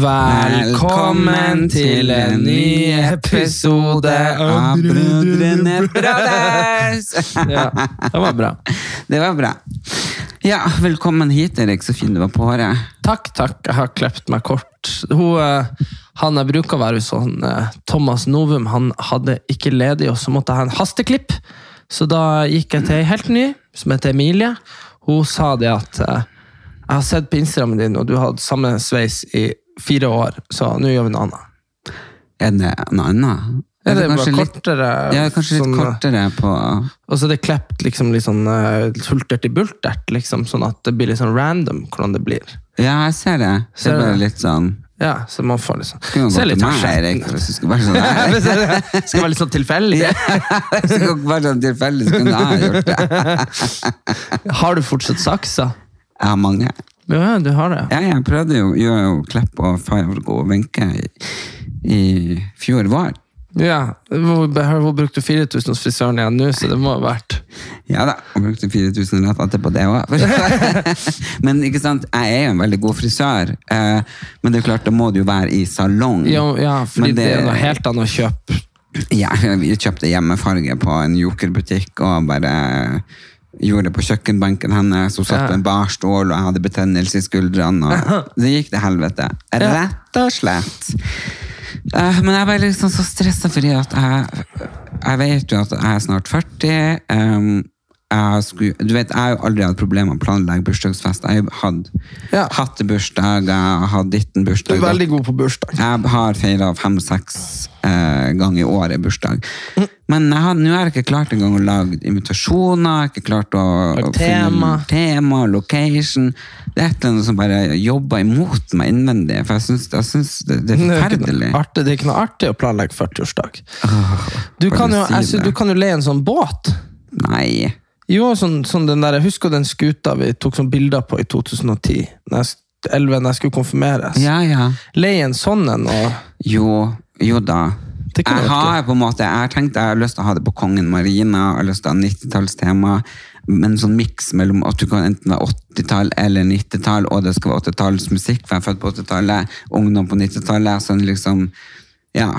Velkommen 0.00 1.66
til 1.68 2.08
en 2.14 2.38
ny 2.40 2.88
episode 3.10 4.14
av 4.40 4.80
Brødrene 4.80 5.82
Brothers. 5.92 7.10
Ja, 7.50 7.66
det 8.06 8.22
var 8.22 8.32
bra. 8.38 8.50
Det 9.10 9.20
var 9.20 9.36
bra. 9.36 9.50
Ja, 10.46 10.62
velkommen 10.80 11.30
hit, 11.34 11.58
Erik. 11.60 11.84
Så 11.84 11.92
fin 11.92 12.14
du 12.16 12.20
var 12.22 12.32
på 12.32 12.48
håret. 12.48 12.80
Takk, 13.04 13.28
takk. 13.36 13.60
Jeg 13.66 13.76
har 13.76 13.92
klept 13.92 14.32
meg 14.32 14.44
kort. 14.48 14.88
Hun, 15.10 15.36
eh, 15.42 15.68
han 16.22 16.40
jeg 16.40 16.52
bruker 16.54 16.78
å 16.78 16.84
være 16.86 17.02
hos, 17.02 17.12
sånn, 17.12 17.36
eh, 17.44 17.68
Thomas 17.84 18.24
Novum, 18.26 18.70
han 18.72 18.94
hadde 19.10 19.36
ikke 19.52 19.74
ledig, 19.74 20.08
og 20.08 20.16
så 20.16 20.32
måtte 20.32 20.54
jeg 20.54 20.62
ha 20.62 20.68
en 20.70 20.76
hasteklipp. 20.80 21.36
Så 21.92 22.08
da 22.08 22.46
gikk 22.48 22.78
jeg 22.78 22.88
til 22.88 23.02
ei 23.02 23.04
helt 23.04 23.28
ny, 23.28 23.48
som 23.76 23.92
heter 23.92 24.14
Emilie. 24.14 24.54
Hun 25.04 25.26
sa 25.28 25.56
det 25.60 25.74
at 25.74 26.00
eh, 26.08 26.28
jeg 26.86 26.94
har 26.94 27.04
sett 27.04 27.28
på 27.28 27.44
Instagrammen 27.44 27.84
din, 27.84 28.00
og 28.00 28.08
du 28.08 28.16
har 28.16 28.30
hatt 28.30 28.40
samme 28.40 28.78
sveis 28.80 29.26
i 29.36 29.50
fire 29.82 30.08
år, 30.12 30.38
så 30.52 30.74
nå 30.80 30.92
gjør 30.92 31.08
vi 31.08 31.14
noe 31.16 31.26
annet. 31.28 31.96
Er 32.40 32.54
det 32.56 32.72
noe 32.96 33.10
annet? 33.12 33.50
Ja, 33.80 33.94
det 33.96 34.02
er 34.04 34.10
det 34.10 34.16
kanskje 34.18 34.32
litt, 34.36 34.50
kortere. 34.52 34.88
ja, 35.16 35.22
kanskje 35.32 35.54
litt 35.56 35.62
sånn, 35.64 35.72
eh, 35.72 35.78
kortere 35.86 36.22
på 36.36 36.48
Og 36.52 37.14
så 37.16 37.24
er 37.24 37.30
det 37.32 37.38
klept 37.46 37.80
liksom 37.86 38.10
litt 38.12 38.26
sånn 38.26 38.42
uh, 38.44 38.90
hultert 39.08 39.46
i 39.48 39.50
bultert, 39.56 40.12
liksom, 40.12 40.44
sånn 40.48 40.66
at 40.66 40.76
det 40.84 40.92
blir 40.98 41.08
litt 41.08 41.20
sånn 41.22 41.32
random 41.32 41.86
hvordan 41.88 42.12
det 42.12 42.20
blir. 42.26 42.44
Ja, 42.76 42.98
jeg 43.08 43.14
ser 43.16 43.40
det. 43.40 43.48
Det 43.72 43.80
Ser 43.86 43.94
er 43.96 44.02
bare 44.02 44.12
det? 44.12 44.20
litt 44.26 44.42
sånn 44.44 44.68
Ja, 45.00 45.14
så 45.32 45.40
man 45.48 45.56
får 45.58 45.80
liksom 45.80 46.02
Skulle 46.10 46.28
Se 46.34 46.44
litt 46.44 46.60
være 46.60 46.76
sånn 46.76 47.96
her. 48.04 49.00
Skal 49.08 49.22
være 49.24 49.32
litt 49.32 49.40
sånn 49.40 49.54
tilfeldig. 49.56 50.02
Ja, 50.04 50.12
skal 50.84 51.16
være 51.32 51.42
sånn 51.48 51.64
tilfeldig, 51.64 52.10
så 52.10 52.20
kunne 52.20 52.36
jeg 52.36 52.68
gjort 52.68 52.92
det. 52.92 54.54
Har 54.60 54.76
du 54.76 54.82
fortsatt 54.84 55.24
saksa? 55.24 55.70
Jeg 56.20 56.28
har 56.28 56.36
mange. 56.36 56.68
Ja, 57.10 57.38
du 57.42 57.50
har 57.56 57.74
det. 57.74 57.86
Ja, 57.90 58.02
jeg 58.06 58.22
prøvde 58.26 58.60
jo, 58.60 58.70
gjorde 58.78 59.02
jo 59.02 59.16
Klepp 59.30 59.64
og 59.66 59.80
Fargo 59.82 60.40
og 60.42 60.52
Wenche 60.52 60.86
i, 60.94 61.08
i 61.90 62.00
fjor 62.60 62.90
vår. 62.90 63.18
Ja, 63.58 63.96
Hvor, 64.06 64.46
hvor 64.46 64.92
brukte 64.94 65.18
du 65.18 65.26
4000 65.26 65.72
hos 65.72 65.80
frisøren 65.82 66.20
igjen 66.22 66.36
nå, 66.38 66.52
så 66.54 66.68
det 66.70 66.76
må 66.78 66.92
ha 66.92 67.00
vært 67.02 67.40
Ja 67.90 68.04
da, 68.06 68.14
og 68.38 68.44
brukte 68.44 68.68
4000 68.70 69.26
rett 69.26 69.42
etterpå 69.42 69.72
det 69.74 69.88
òg. 69.90 70.12
men 71.46 71.62
ikke 71.66 71.80
sant, 71.82 72.06
jeg 72.12 72.36
er 72.36 72.44
jo 72.44 72.52
en 72.54 72.62
veldig 72.62 72.78
god 72.84 72.98
frisør, 73.00 73.50
eh, 73.74 74.20
men 74.40 74.54
det 74.54 74.60
er 74.60 74.68
klart, 74.68 74.86
da 74.86 74.94
må 74.94 75.10
du 75.10 75.24
jo 75.24 75.26
være 75.26 75.50
i 75.56 75.64
salong. 75.66 76.22
Ja, 76.30 76.44
ja 76.62 76.76
fordi 76.86 77.08
Men 77.08 77.18
det, 77.18 77.26
er 77.26 77.42
noe 77.48 77.58
helt 77.58 77.90
annet 77.90 78.06
å 78.06 78.12
kjøpe. 78.12 78.60
Ja, 79.18 79.34
vi 79.62 79.74
kjøpte 79.74 80.10
hjemmefarge 80.10 80.78
på 80.78 80.94
en 81.00 81.18
jokerbutikk 81.18 82.04
og 82.06 82.30
bare 82.30 82.54
gjorde 83.58 83.88
det 83.88 83.94
på 83.96 84.04
kjøkkenbenken 84.06 84.74
hennes. 84.74 85.16
Hun 85.18 85.26
satt 85.26 85.48
på 85.48 85.56
en 85.56 85.64
barstål, 85.66 86.30
og 86.30 86.34
jeg 86.36 86.46
hadde 86.48 86.62
betennelse 86.64 87.18
i 87.18 87.24
skuldrene. 87.26 87.90
Og 87.98 88.38
det 88.40 88.52
gikk 88.54 88.70
til 88.74 88.84
helvete. 88.84 89.26
Rett 89.64 90.20
og 90.22 90.30
slett. 90.34 90.92
Eh, 91.94 92.22
men 92.22 92.34
jeg 92.34 92.46
var 92.46 92.62
liksom 92.62 92.92
så 92.92 93.04
stressa 93.06 93.50
fordi 93.50 93.72
at 93.74 93.92
jeg, 93.94 94.46
jeg 95.00 95.20
vet 95.22 95.52
jo 95.52 95.60
at 95.62 95.74
jeg 95.74 95.92
er 95.94 96.00
snart 96.04 96.30
40. 96.30 97.04
Um, 97.10 97.52
jeg, 98.10 98.42
skulle, 98.42 98.74
du 98.74 98.94
vet, 98.94 99.12
jeg 99.12 99.18
har 99.22 99.36
jo 99.36 99.42
aldri 99.46 99.62
hatt 99.62 99.78
problemer 99.78 100.10
med 100.10 100.18
å 100.18 100.24
planlegge 100.24 100.64
bursdagsfest. 100.66 101.26
Jeg 101.30 101.44
har 101.46 101.58
hatt 101.60 101.90
Ja. 102.34 102.48
hattebursdag, 102.56 103.46
jeg 103.46 103.54
har 103.54 103.86
hatt 103.86 104.10
bursdag. 104.10 104.44
Du 104.44 104.50
bursdag. 104.50 104.76
er 104.76 104.86
veldig 104.88 105.08
god 105.12 105.24
på 105.28 105.36
bursdag. 105.38 105.76
Jeg 105.78 106.10
har 106.14 106.34
feira 106.34 106.72
fem-seks 106.74 107.68
eh, 107.86 108.32
ganger 108.34 108.64
i 108.64 108.66
året 108.66 109.02
bursdag. 109.02 109.46
Mm. 109.78 109.88
Men 110.10 110.26
jeg 110.34 110.56
nå 110.58 110.70
har 110.74 110.88
jeg 110.88 110.94
ikke 110.94 111.10
klart 111.12 111.32
engang 111.34 111.54
å 111.54 111.62
lage 111.62 111.98
invitasjoner. 112.08 112.90
Jeg 112.90 113.02
har 113.04 113.10
ikke 113.12 113.26
klart 113.28 113.56
å, 113.58 113.64
Lage 113.98 114.12
tema. 114.16 114.70
finne 114.80 114.88
tema. 114.90 115.40
location. 115.50 116.30
Det 116.74 116.82
er 116.82 116.88
et 116.90 116.96
eller 117.04 117.12
annet 117.12 117.28
som 117.28 117.38
bare 117.38 117.60
jobber 117.78 118.24
imot 118.24 118.74
meg 118.78 118.90
innvendig. 118.94 119.42
For 119.46 119.58
jeg 119.58 119.66
syns, 119.68 119.86
syns 120.10 120.32
det, 120.48 120.60
det 120.66 120.78
er 120.78 120.82
er, 120.86 121.04
forferdelig. 121.04 121.50
det 121.76 121.84
er 121.86 121.98
ikke 121.98 122.08
noe 122.10 122.22
artig 122.24 122.50
å 122.50 122.56
planlegge 122.58 122.96
40-årsdag. 122.98 123.60
Du, 124.58 124.66
synes 124.70 125.44
du 125.44 125.52
kan 125.56 125.70
jo 125.70 125.76
leie 125.78 125.94
en 125.98 126.04
sånn 126.06 126.24
båt. 126.26 126.72
Nei. 127.28 127.70
Jo, 128.10 128.32
sånn, 128.38 128.64
sånn 128.66 128.88
den 128.88 129.04
der, 129.04 129.20
Husker 129.22 129.52
den 129.52 129.66
skuta 129.68 130.16
vi 130.18 130.32
tok 130.34 130.58
sånn 130.58 130.70
bilder 130.72 131.04
på 131.06 131.20
i 131.22 131.26
2010? 131.30 132.08
Når 132.30 132.42
jeg, 132.42 132.56
11, 132.90 133.20
når 133.20 133.28
jeg 133.30 133.38
skulle 133.38 133.56
konfirmeres. 133.60 134.18
Ja, 134.22 134.40
ja. 134.42 134.70
Leie 134.98 135.28
en 135.28 135.36
sånn 135.36 135.68
en. 135.70 135.86
og 135.86 136.46
Jo, 136.46 136.88
jo 137.22 137.42
da. 137.44 137.60
Det 138.14 138.24
Jeg 138.26 138.48
har 138.50 138.82
på 138.86 138.94
en 138.94 139.02
måte, 139.02 139.24
jeg 139.24 139.42
har 139.42 139.50
tenkt 139.52 139.76
jeg 139.78 139.92
har 139.92 139.98
lyst 139.98 140.16
til 140.18 140.24
å 140.24 140.28
ha 140.28 140.36
det 140.36 140.44
på 140.46 140.54
Kongen 140.56 140.90
Marina, 140.90 141.50
jeg 141.50 141.58
har 141.60 141.68
lyst 141.68 141.84
til 141.84 141.92
å 141.92 141.94
ha 141.94 142.00
90-tallstema, 142.00 142.94
men 143.50 143.76
sånn 143.80 143.96
miks 143.98 144.32
mellom 144.36 144.64
at 144.68 144.78
du 144.80 144.86
kan 144.90 145.06
enten 145.06 145.32
være 145.32 145.50
80-tall 145.74 146.12
eller 146.20 146.46
90-tall, 146.48 147.08
og 147.10 147.24
det 147.26 147.36
skal 147.36 147.54
være 147.54 147.70
80-tallsmusikk, 147.70 148.42
for 148.46 148.56
jeg 148.56 148.62
er 148.62 148.66
født 148.68 148.82
på 148.82 148.92
80-tallet, 148.96 149.60
ungdom 149.80 150.10
på 150.10 150.18
90-tallet, 150.20 150.84
sånn 150.84 151.04
liksom, 151.06 151.46
ja. 152.18 152.30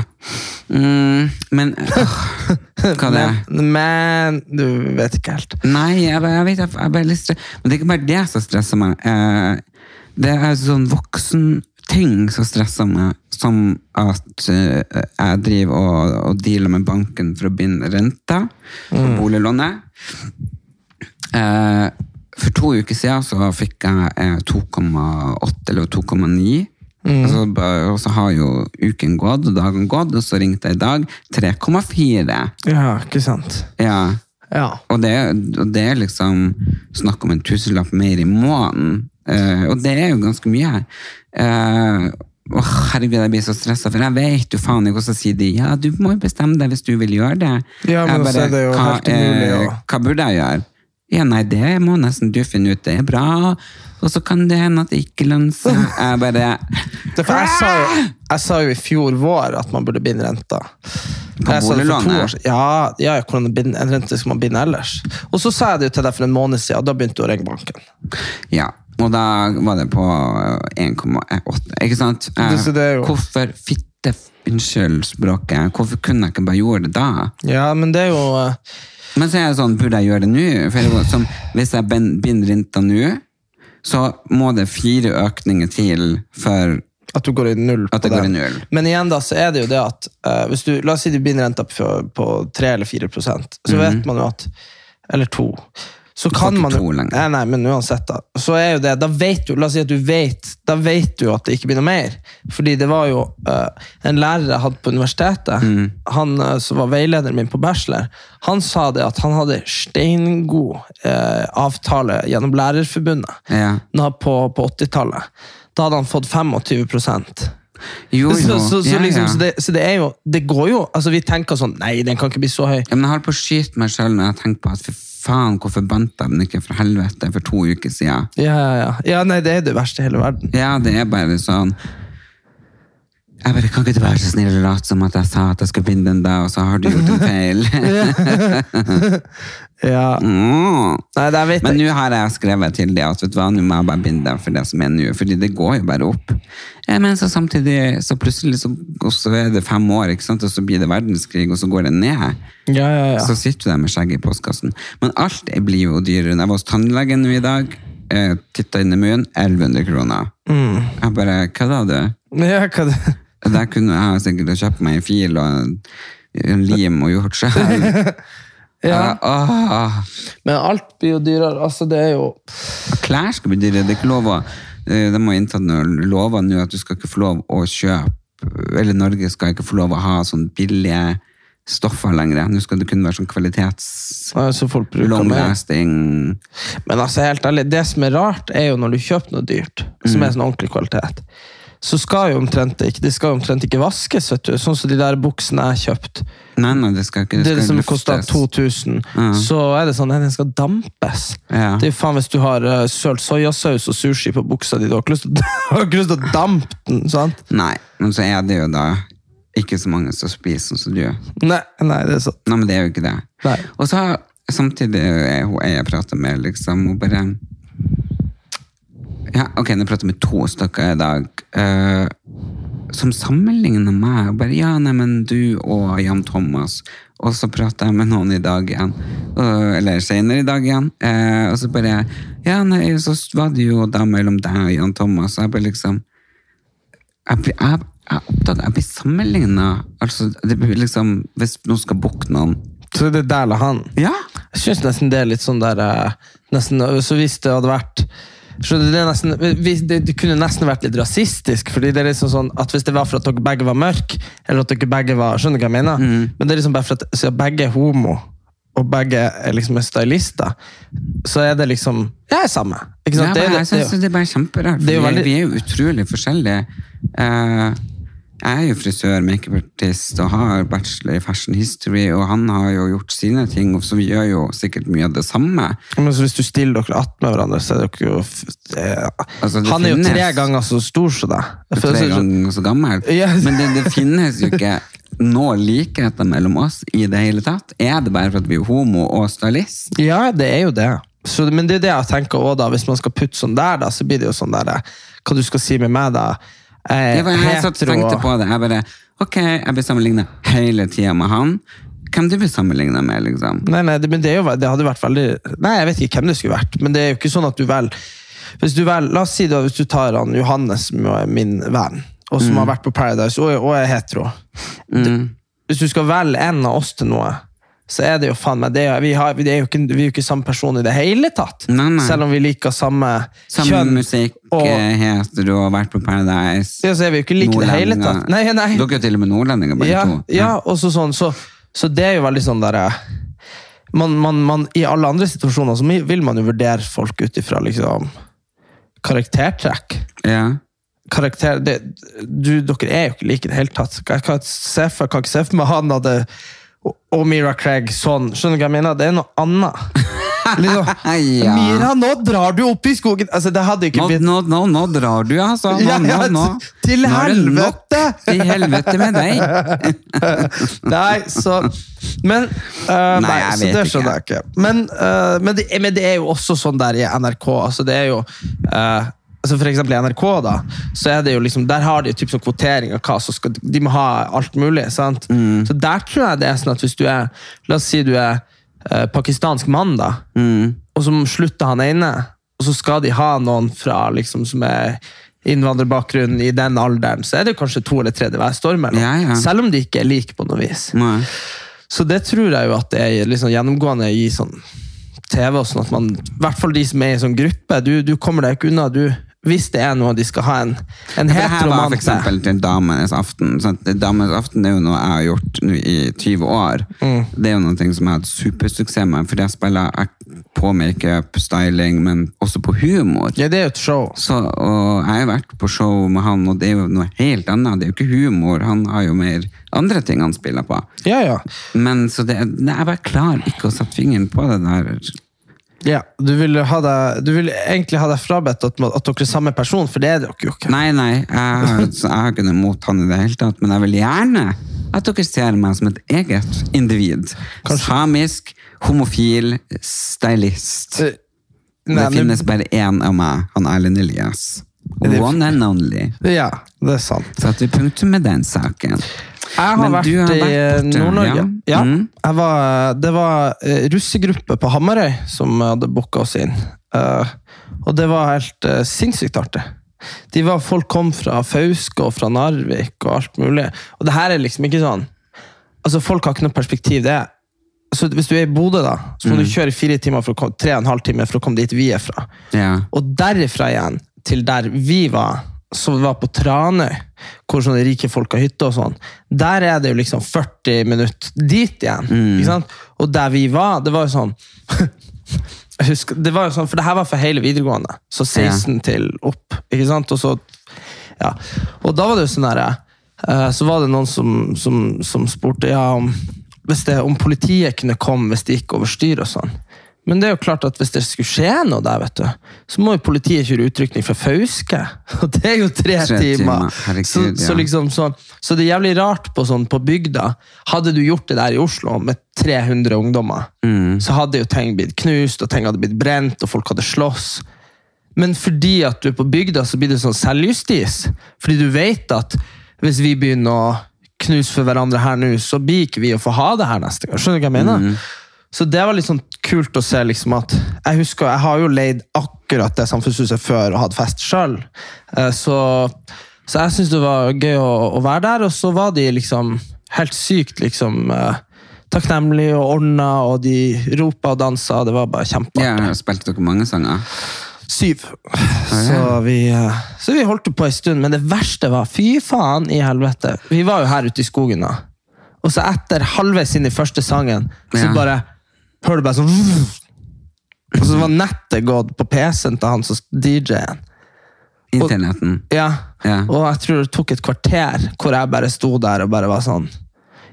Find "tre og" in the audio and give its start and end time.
470.56-470.84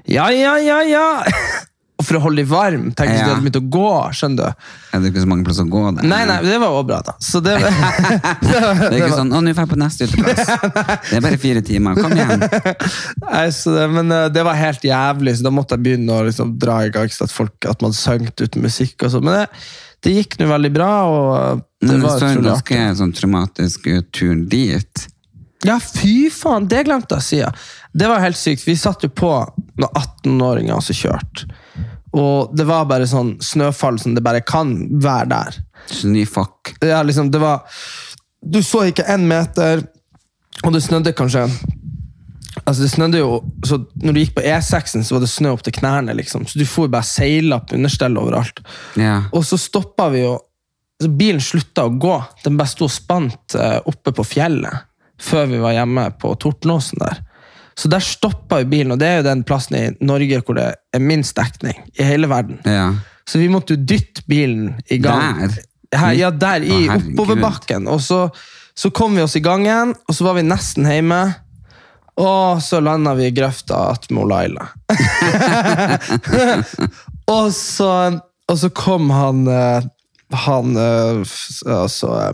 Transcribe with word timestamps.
Ja, 0.09 0.29
ja, 0.33 0.55
ja, 0.63 0.79
ja! 0.87 1.07
Og 1.99 2.05
for 2.07 2.15
å 2.15 2.19
holde 2.23 2.39
dem 2.39 2.47
varm. 2.47 2.83
Tenkte 2.95 3.11
hvis 3.11 3.19
Ja. 3.19 3.25
de 3.27 3.31
hadde 3.33 3.43
begynt 3.43 3.57
å 3.59 3.69
gå. 3.75 3.87
skjønner 4.15 4.37
du? 4.37 4.67
Er 4.95 5.01
det 5.03 5.09
ikke 5.11 5.23
så 5.25 5.27
mange 5.27 5.43
plasser 5.43 5.65
å 5.67 5.71
gå 5.73 5.81
der? 5.97 6.05
Nei, 6.07 6.19
nei, 6.29 6.37
det 6.45 6.59
var 6.61 6.69
også 6.77 6.87
bra, 6.87 6.99
da. 7.09 7.13
Så 7.19 7.41
det, 7.43 7.57
det, 7.59 8.61
var- 8.63 8.79
Det 8.89 8.93
er 8.93 8.95
ikke 9.01 9.17
sånn 9.17 9.33
'Å, 9.35 9.41
nå 9.43 9.51
drar 9.51 9.65
jeg 9.65 9.71
på 9.73 9.79
neste 9.81 10.07
uteplass'. 10.07 10.53
Det 11.09 11.17
er 11.19 11.25
bare 11.27 11.37
fire 11.43 11.61
timer. 11.67 11.99
Kom 11.99 12.15
igjen. 12.15 12.47
Nei, 13.25 13.43
så 13.51 13.75
det, 13.75 13.89
men 13.97 14.11
eh, 14.15 14.29
det 14.31 14.45
var 14.47 14.55
helt 14.55 14.87
jævlig, 14.87 15.35
så 15.37 15.43
da 15.49 15.51
måtte 15.51 15.75
jeg 15.75 15.83
begynne 15.89 16.15
å 16.15 16.23
liksom 16.29 16.55
dra 16.61 16.79
i 16.87 16.89
gang 16.95 17.11
så 17.11 17.27
at, 17.27 17.35
folk, 17.35 17.67
at 17.67 17.81
man 17.83 17.91
sang 17.93 18.23
uten 18.31 18.61
musikk. 18.63 18.95
og 19.03 19.11
sånn. 19.17 19.27
Men 19.27 19.41
det, 19.41 19.45
det 20.07 20.15
gikk 20.15 20.39
nå 20.39 20.47
veldig 20.55 20.71
bra, 20.79 20.91
og 21.11 21.29
eh, 21.35 21.61
det 21.83 21.89
Men 21.91 21.99
det 21.99 22.07
var 22.07 22.19
så 22.19 22.31
en 22.31 22.43
ganske 22.47 22.81
sånn 23.03 23.13
traumatisk 23.19 23.91
tur 24.15 24.35
dit. 24.47 25.07
Ja, 25.67 25.75
fy 25.83 26.29
faen! 26.31 26.69
Det 26.71 26.85
glemte 26.87 27.17
jeg 27.17 27.19
å 27.19 27.27
si. 27.27 27.37
ja. 27.43 27.51
Det 27.91 28.07
var 28.07 28.21
helt 28.23 28.37
sykt. 28.39 28.63
Vi 28.63 28.77
satt 28.79 29.03
jo 29.03 29.09
på 29.11 29.33
når 29.75 29.89
18-åringer 29.99 30.77
også 30.79 30.95
kjørte. 30.95 31.49
Og 32.19 32.53
det 32.57 32.65
var 32.67 32.87
bare 32.89 33.07
sånn 33.09 33.35
snøfall 33.43 33.99
som 34.01 34.15
det 34.17 34.23
bare 34.25 34.43
kan 34.45 34.73
være 34.99 35.29
der. 35.31 35.59
Snøfokk. 35.93 36.75
Ja, 36.83 37.01
liksom, 37.05 37.31
det 37.31 37.41
var 37.41 37.63
Du 38.39 38.61
så 38.63 38.85
ikke 38.87 39.03
én 39.11 39.25
meter, 39.27 39.81
og 40.63 40.73
det 40.73 40.83
snødde 40.83 41.15
kanskje 41.15 41.47
Altså 42.65 42.81
det 42.83 42.89
snødde 42.91 43.19
jo, 43.21 43.39
så 43.65 43.77
Når 44.03 44.13
du 44.13 44.19
gikk 44.19 44.35
på 44.37 44.43
E6-en, 44.43 45.03
så 45.05 45.15
var 45.15 45.23
det 45.23 45.31
snø 45.31 45.53
opp 45.53 45.63
til 45.63 45.73
knærne. 45.73 46.13
liksom. 46.17 46.45
Så 46.47 46.59
Du 46.59 46.65
får 46.65 46.87
jo 46.87 46.93
bare 46.97 47.07
seile 47.07 47.55
opp 47.55 47.73
understell 47.73 48.17
overalt. 48.19 48.59
Ja. 48.99 49.23
Og 49.33 49.45
så 49.47 49.57
stoppa 49.57 50.09
vi 50.13 50.23
jo 50.25 50.37
så 50.99 51.07
Bilen 51.15 51.39
slutta 51.39 51.85
å 51.87 51.93
gå. 51.95 52.17
Den 52.43 52.57
bare 52.59 52.67
sto 52.67 52.83
og 52.89 52.91
spant 52.91 53.55
eh, 53.55 53.77
oppe 53.87 54.11
på 54.11 54.25
fjellet 54.27 54.85
før 55.19 55.47
vi 55.51 55.59
var 55.59 55.75
hjemme 55.75 56.05
på 56.19 56.33
Tortenåsen 56.39 56.99
der. 56.99 57.21
Så 57.79 57.87
der 57.91 58.03
stoppa 58.03 58.59
jo 58.59 58.67
bilen, 58.67 58.91
og 58.91 58.99
det 58.99 59.07
er 59.07 59.21
jo 59.21 59.27
den 59.29 59.45
plassen 59.47 59.77
i 59.79 59.85
Norge 60.03 60.41
hvor 60.43 60.57
det 60.57 60.67
er 60.75 61.03
minst 61.03 61.37
dekning 61.39 61.79
i 61.95 62.07
hele 62.07 62.27
verden. 62.31 62.59
ja. 62.67 62.91
Så 63.29 63.37
vi 63.37 63.49
måtte 63.51 63.75
jo 63.75 63.83
dytte 63.85 64.23
bilen 64.25 64.71
i 64.89 64.97
gang. 64.97 65.43
Der? 65.43 65.59
Her, 65.93 66.15
ja, 66.17 66.31
der 66.33 66.63
i 66.65 66.87
Å, 66.89 66.95
oppoverbakken. 66.97 67.85
Og 67.91 68.01
så, 68.01 68.23
så 68.73 68.89
kom 68.89 69.13
vi 69.13 69.21
oss 69.21 69.37
i 69.37 69.41
gang 69.45 69.67
igjen, 69.67 69.93
og 69.93 70.17
så 70.17 70.25
var 70.25 70.39
vi 70.39 70.47
nesten 70.47 70.87
hjemme. 70.89 71.19
Og 72.19 72.59
så 72.65 72.81
landa 72.81 73.13
vi 73.15 73.27
i 73.29 73.35
grøfta 73.35 73.77
attmed 73.93 74.27
Laila. 74.31 74.65
og, 77.37 77.53
så, 77.53 77.91
og 78.49 78.57
så 78.59 78.69
kom 78.75 79.11
han 79.13 79.45
eh, 79.53 79.85
Han 80.47 80.75
eh, 80.77 81.21
altså, 81.69 82.09
eh, 82.25 82.33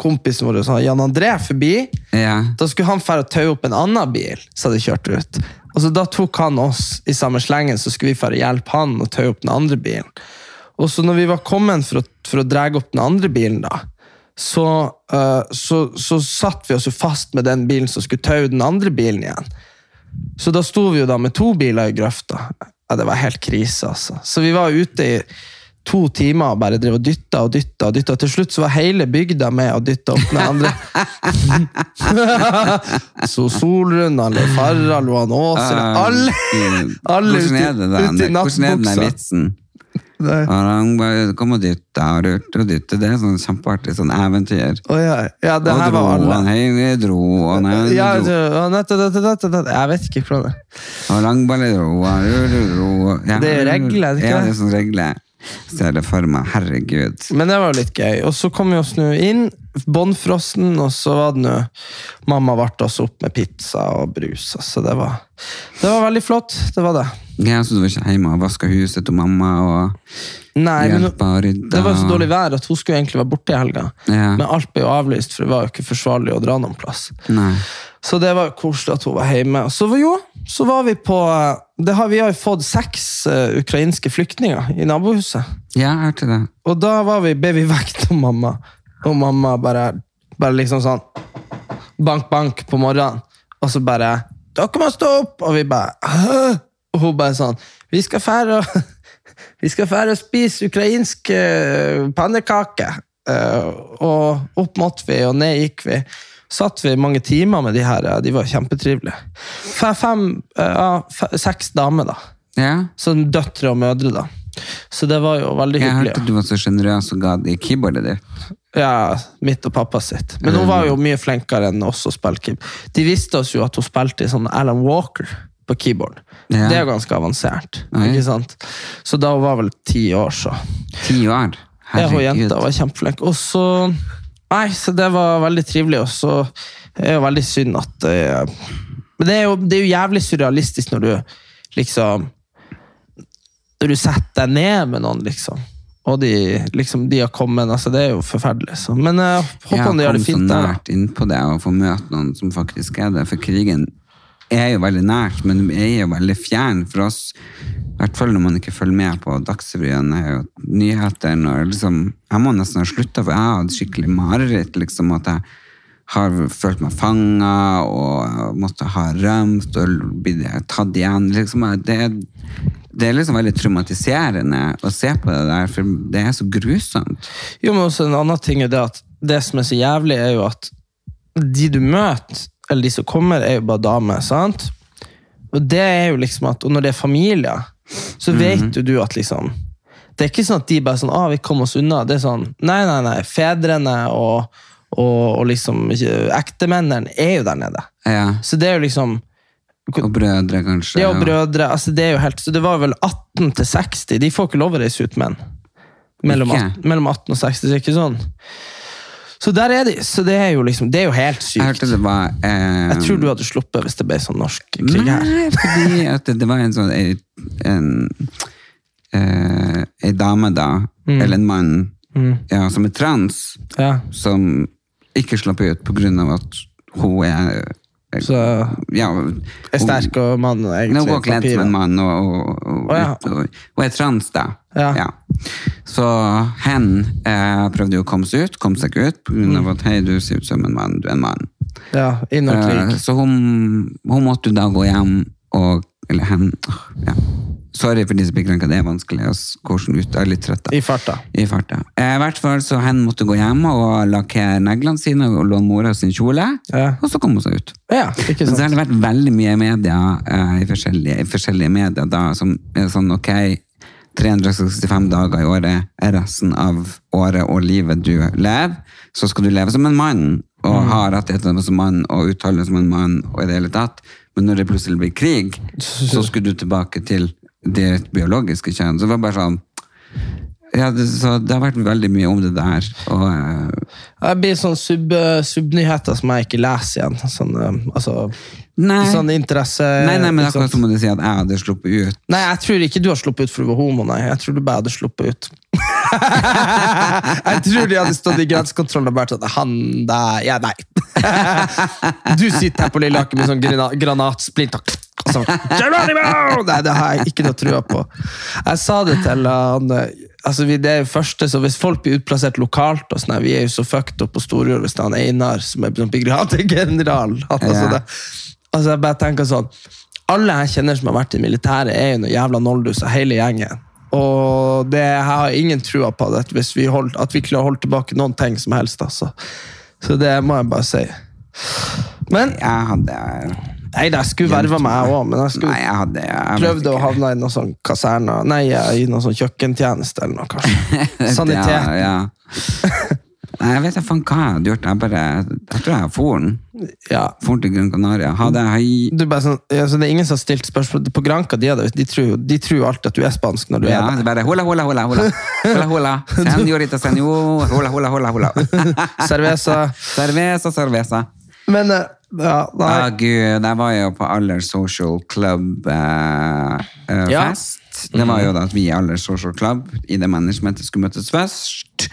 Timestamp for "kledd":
231.26-231.48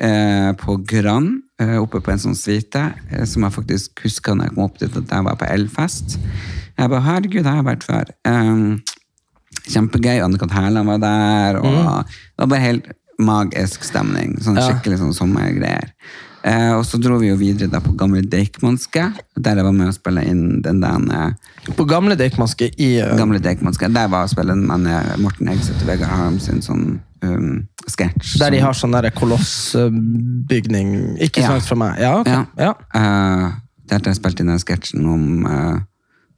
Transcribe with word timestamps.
eh, 0.00 0.52
på 0.56 0.78
Gran, 0.88 1.42
eh, 1.60 1.76
oppe 1.76 2.00
på 2.00 2.10
en 2.14 2.22
sånn 2.22 2.36
suite, 2.38 2.80
eh, 3.12 3.24
som 3.28 3.44
jeg 3.44 3.52
faktisk 3.58 4.00
husker 4.06 4.34
når 4.38 4.48
jeg 4.48 4.54
kom 4.56 4.64
opp 4.64 4.78
dit 4.80 4.96
at 4.96 5.12
jeg 5.12 5.26
var 5.28 5.36
på 5.36 5.48
Elfest. 5.52 6.16
Jeg 6.78 6.88
bare, 6.92 7.04
herregud, 7.04 7.42
jeg 7.42 7.50
har 7.50 7.60
jeg 7.60 7.68
vært 7.68 7.84
før. 7.84 8.14
Eh, 8.24 8.96
kjempegøy, 9.66 10.20
Anne-Kat. 10.24 10.52
Hærland 10.56 10.88
var 10.88 10.98
der, 11.04 11.60
og 11.60 12.06
det 12.06 12.44
var 12.44 12.50
bare 12.54 12.64
helt 12.64 12.88
magisk 13.18 13.84
stemning. 13.84 14.36
Sånn 14.44 14.58
skikkelig 14.60 14.98
sånn 15.00 15.14
sommergreier. 15.16 15.92
Eh, 16.46 16.72
og 16.76 16.84
så 16.86 16.98
dro 17.02 17.16
vi 17.18 17.32
jo 17.32 17.36
videre 17.40 17.66
da 17.72 17.80
på 17.82 17.90
Gamle 17.98 18.20
Deichmanske, 18.22 19.02
der 19.34 19.58
jeg 19.58 19.66
var 19.66 19.72
med 19.74 19.88
å 19.90 19.94
spille 19.96 20.22
inn 20.30 20.60
den 20.62 20.78
der 20.78 21.00
eh, 21.16 21.32
På 21.74 21.82
gamle 21.90 22.14
Deichmanske 22.18 22.68
i 22.78 22.90
uh... 23.02 23.16
Gamle 23.18 23.40
Deichmanske. 23.42 23.88
Der 23.90 24.06
var 24.12 24.28
spillen 24.30 24.62
med 24.68 24.86
eh, 24.92 25.16
Morten 25.18 25.50
Egseth 25.50 25.82
og 25.82 25.88
Vegard 25.90 26.12
Harm 26.14 26.36
sin 26.42 26.62
sånn 26.62 26.84
um, 27.26 27.64
sketsj. 27.90 28.36
Der 28.44 28.50
de 28.54 28.60
har 28.62 28.74
sånn 28.78 28.94
kolossbygning 29.18 30.88
Ikke 31.26 31.42
Ja. 31.42 31.46
så 31.48 31.52
langt 31.56 31.66
fra 31.66 31.76
meg. 31.82 31.92
Ja, 32.04 32.12
ok. 32.20 32.30
Ja. 32.30 32.44
Ja. 32.68 32.72
Eh, 32.94 33.46
der 33.90 33.98
har 33.98 34.06
jeg 34.12 34.20
spilt 34.20 34.38
inn 34.42 34.52
den 34.54 34.62
sketsjen 34.62 35.02
om 35.10 35.24
uh, 35.46 35.76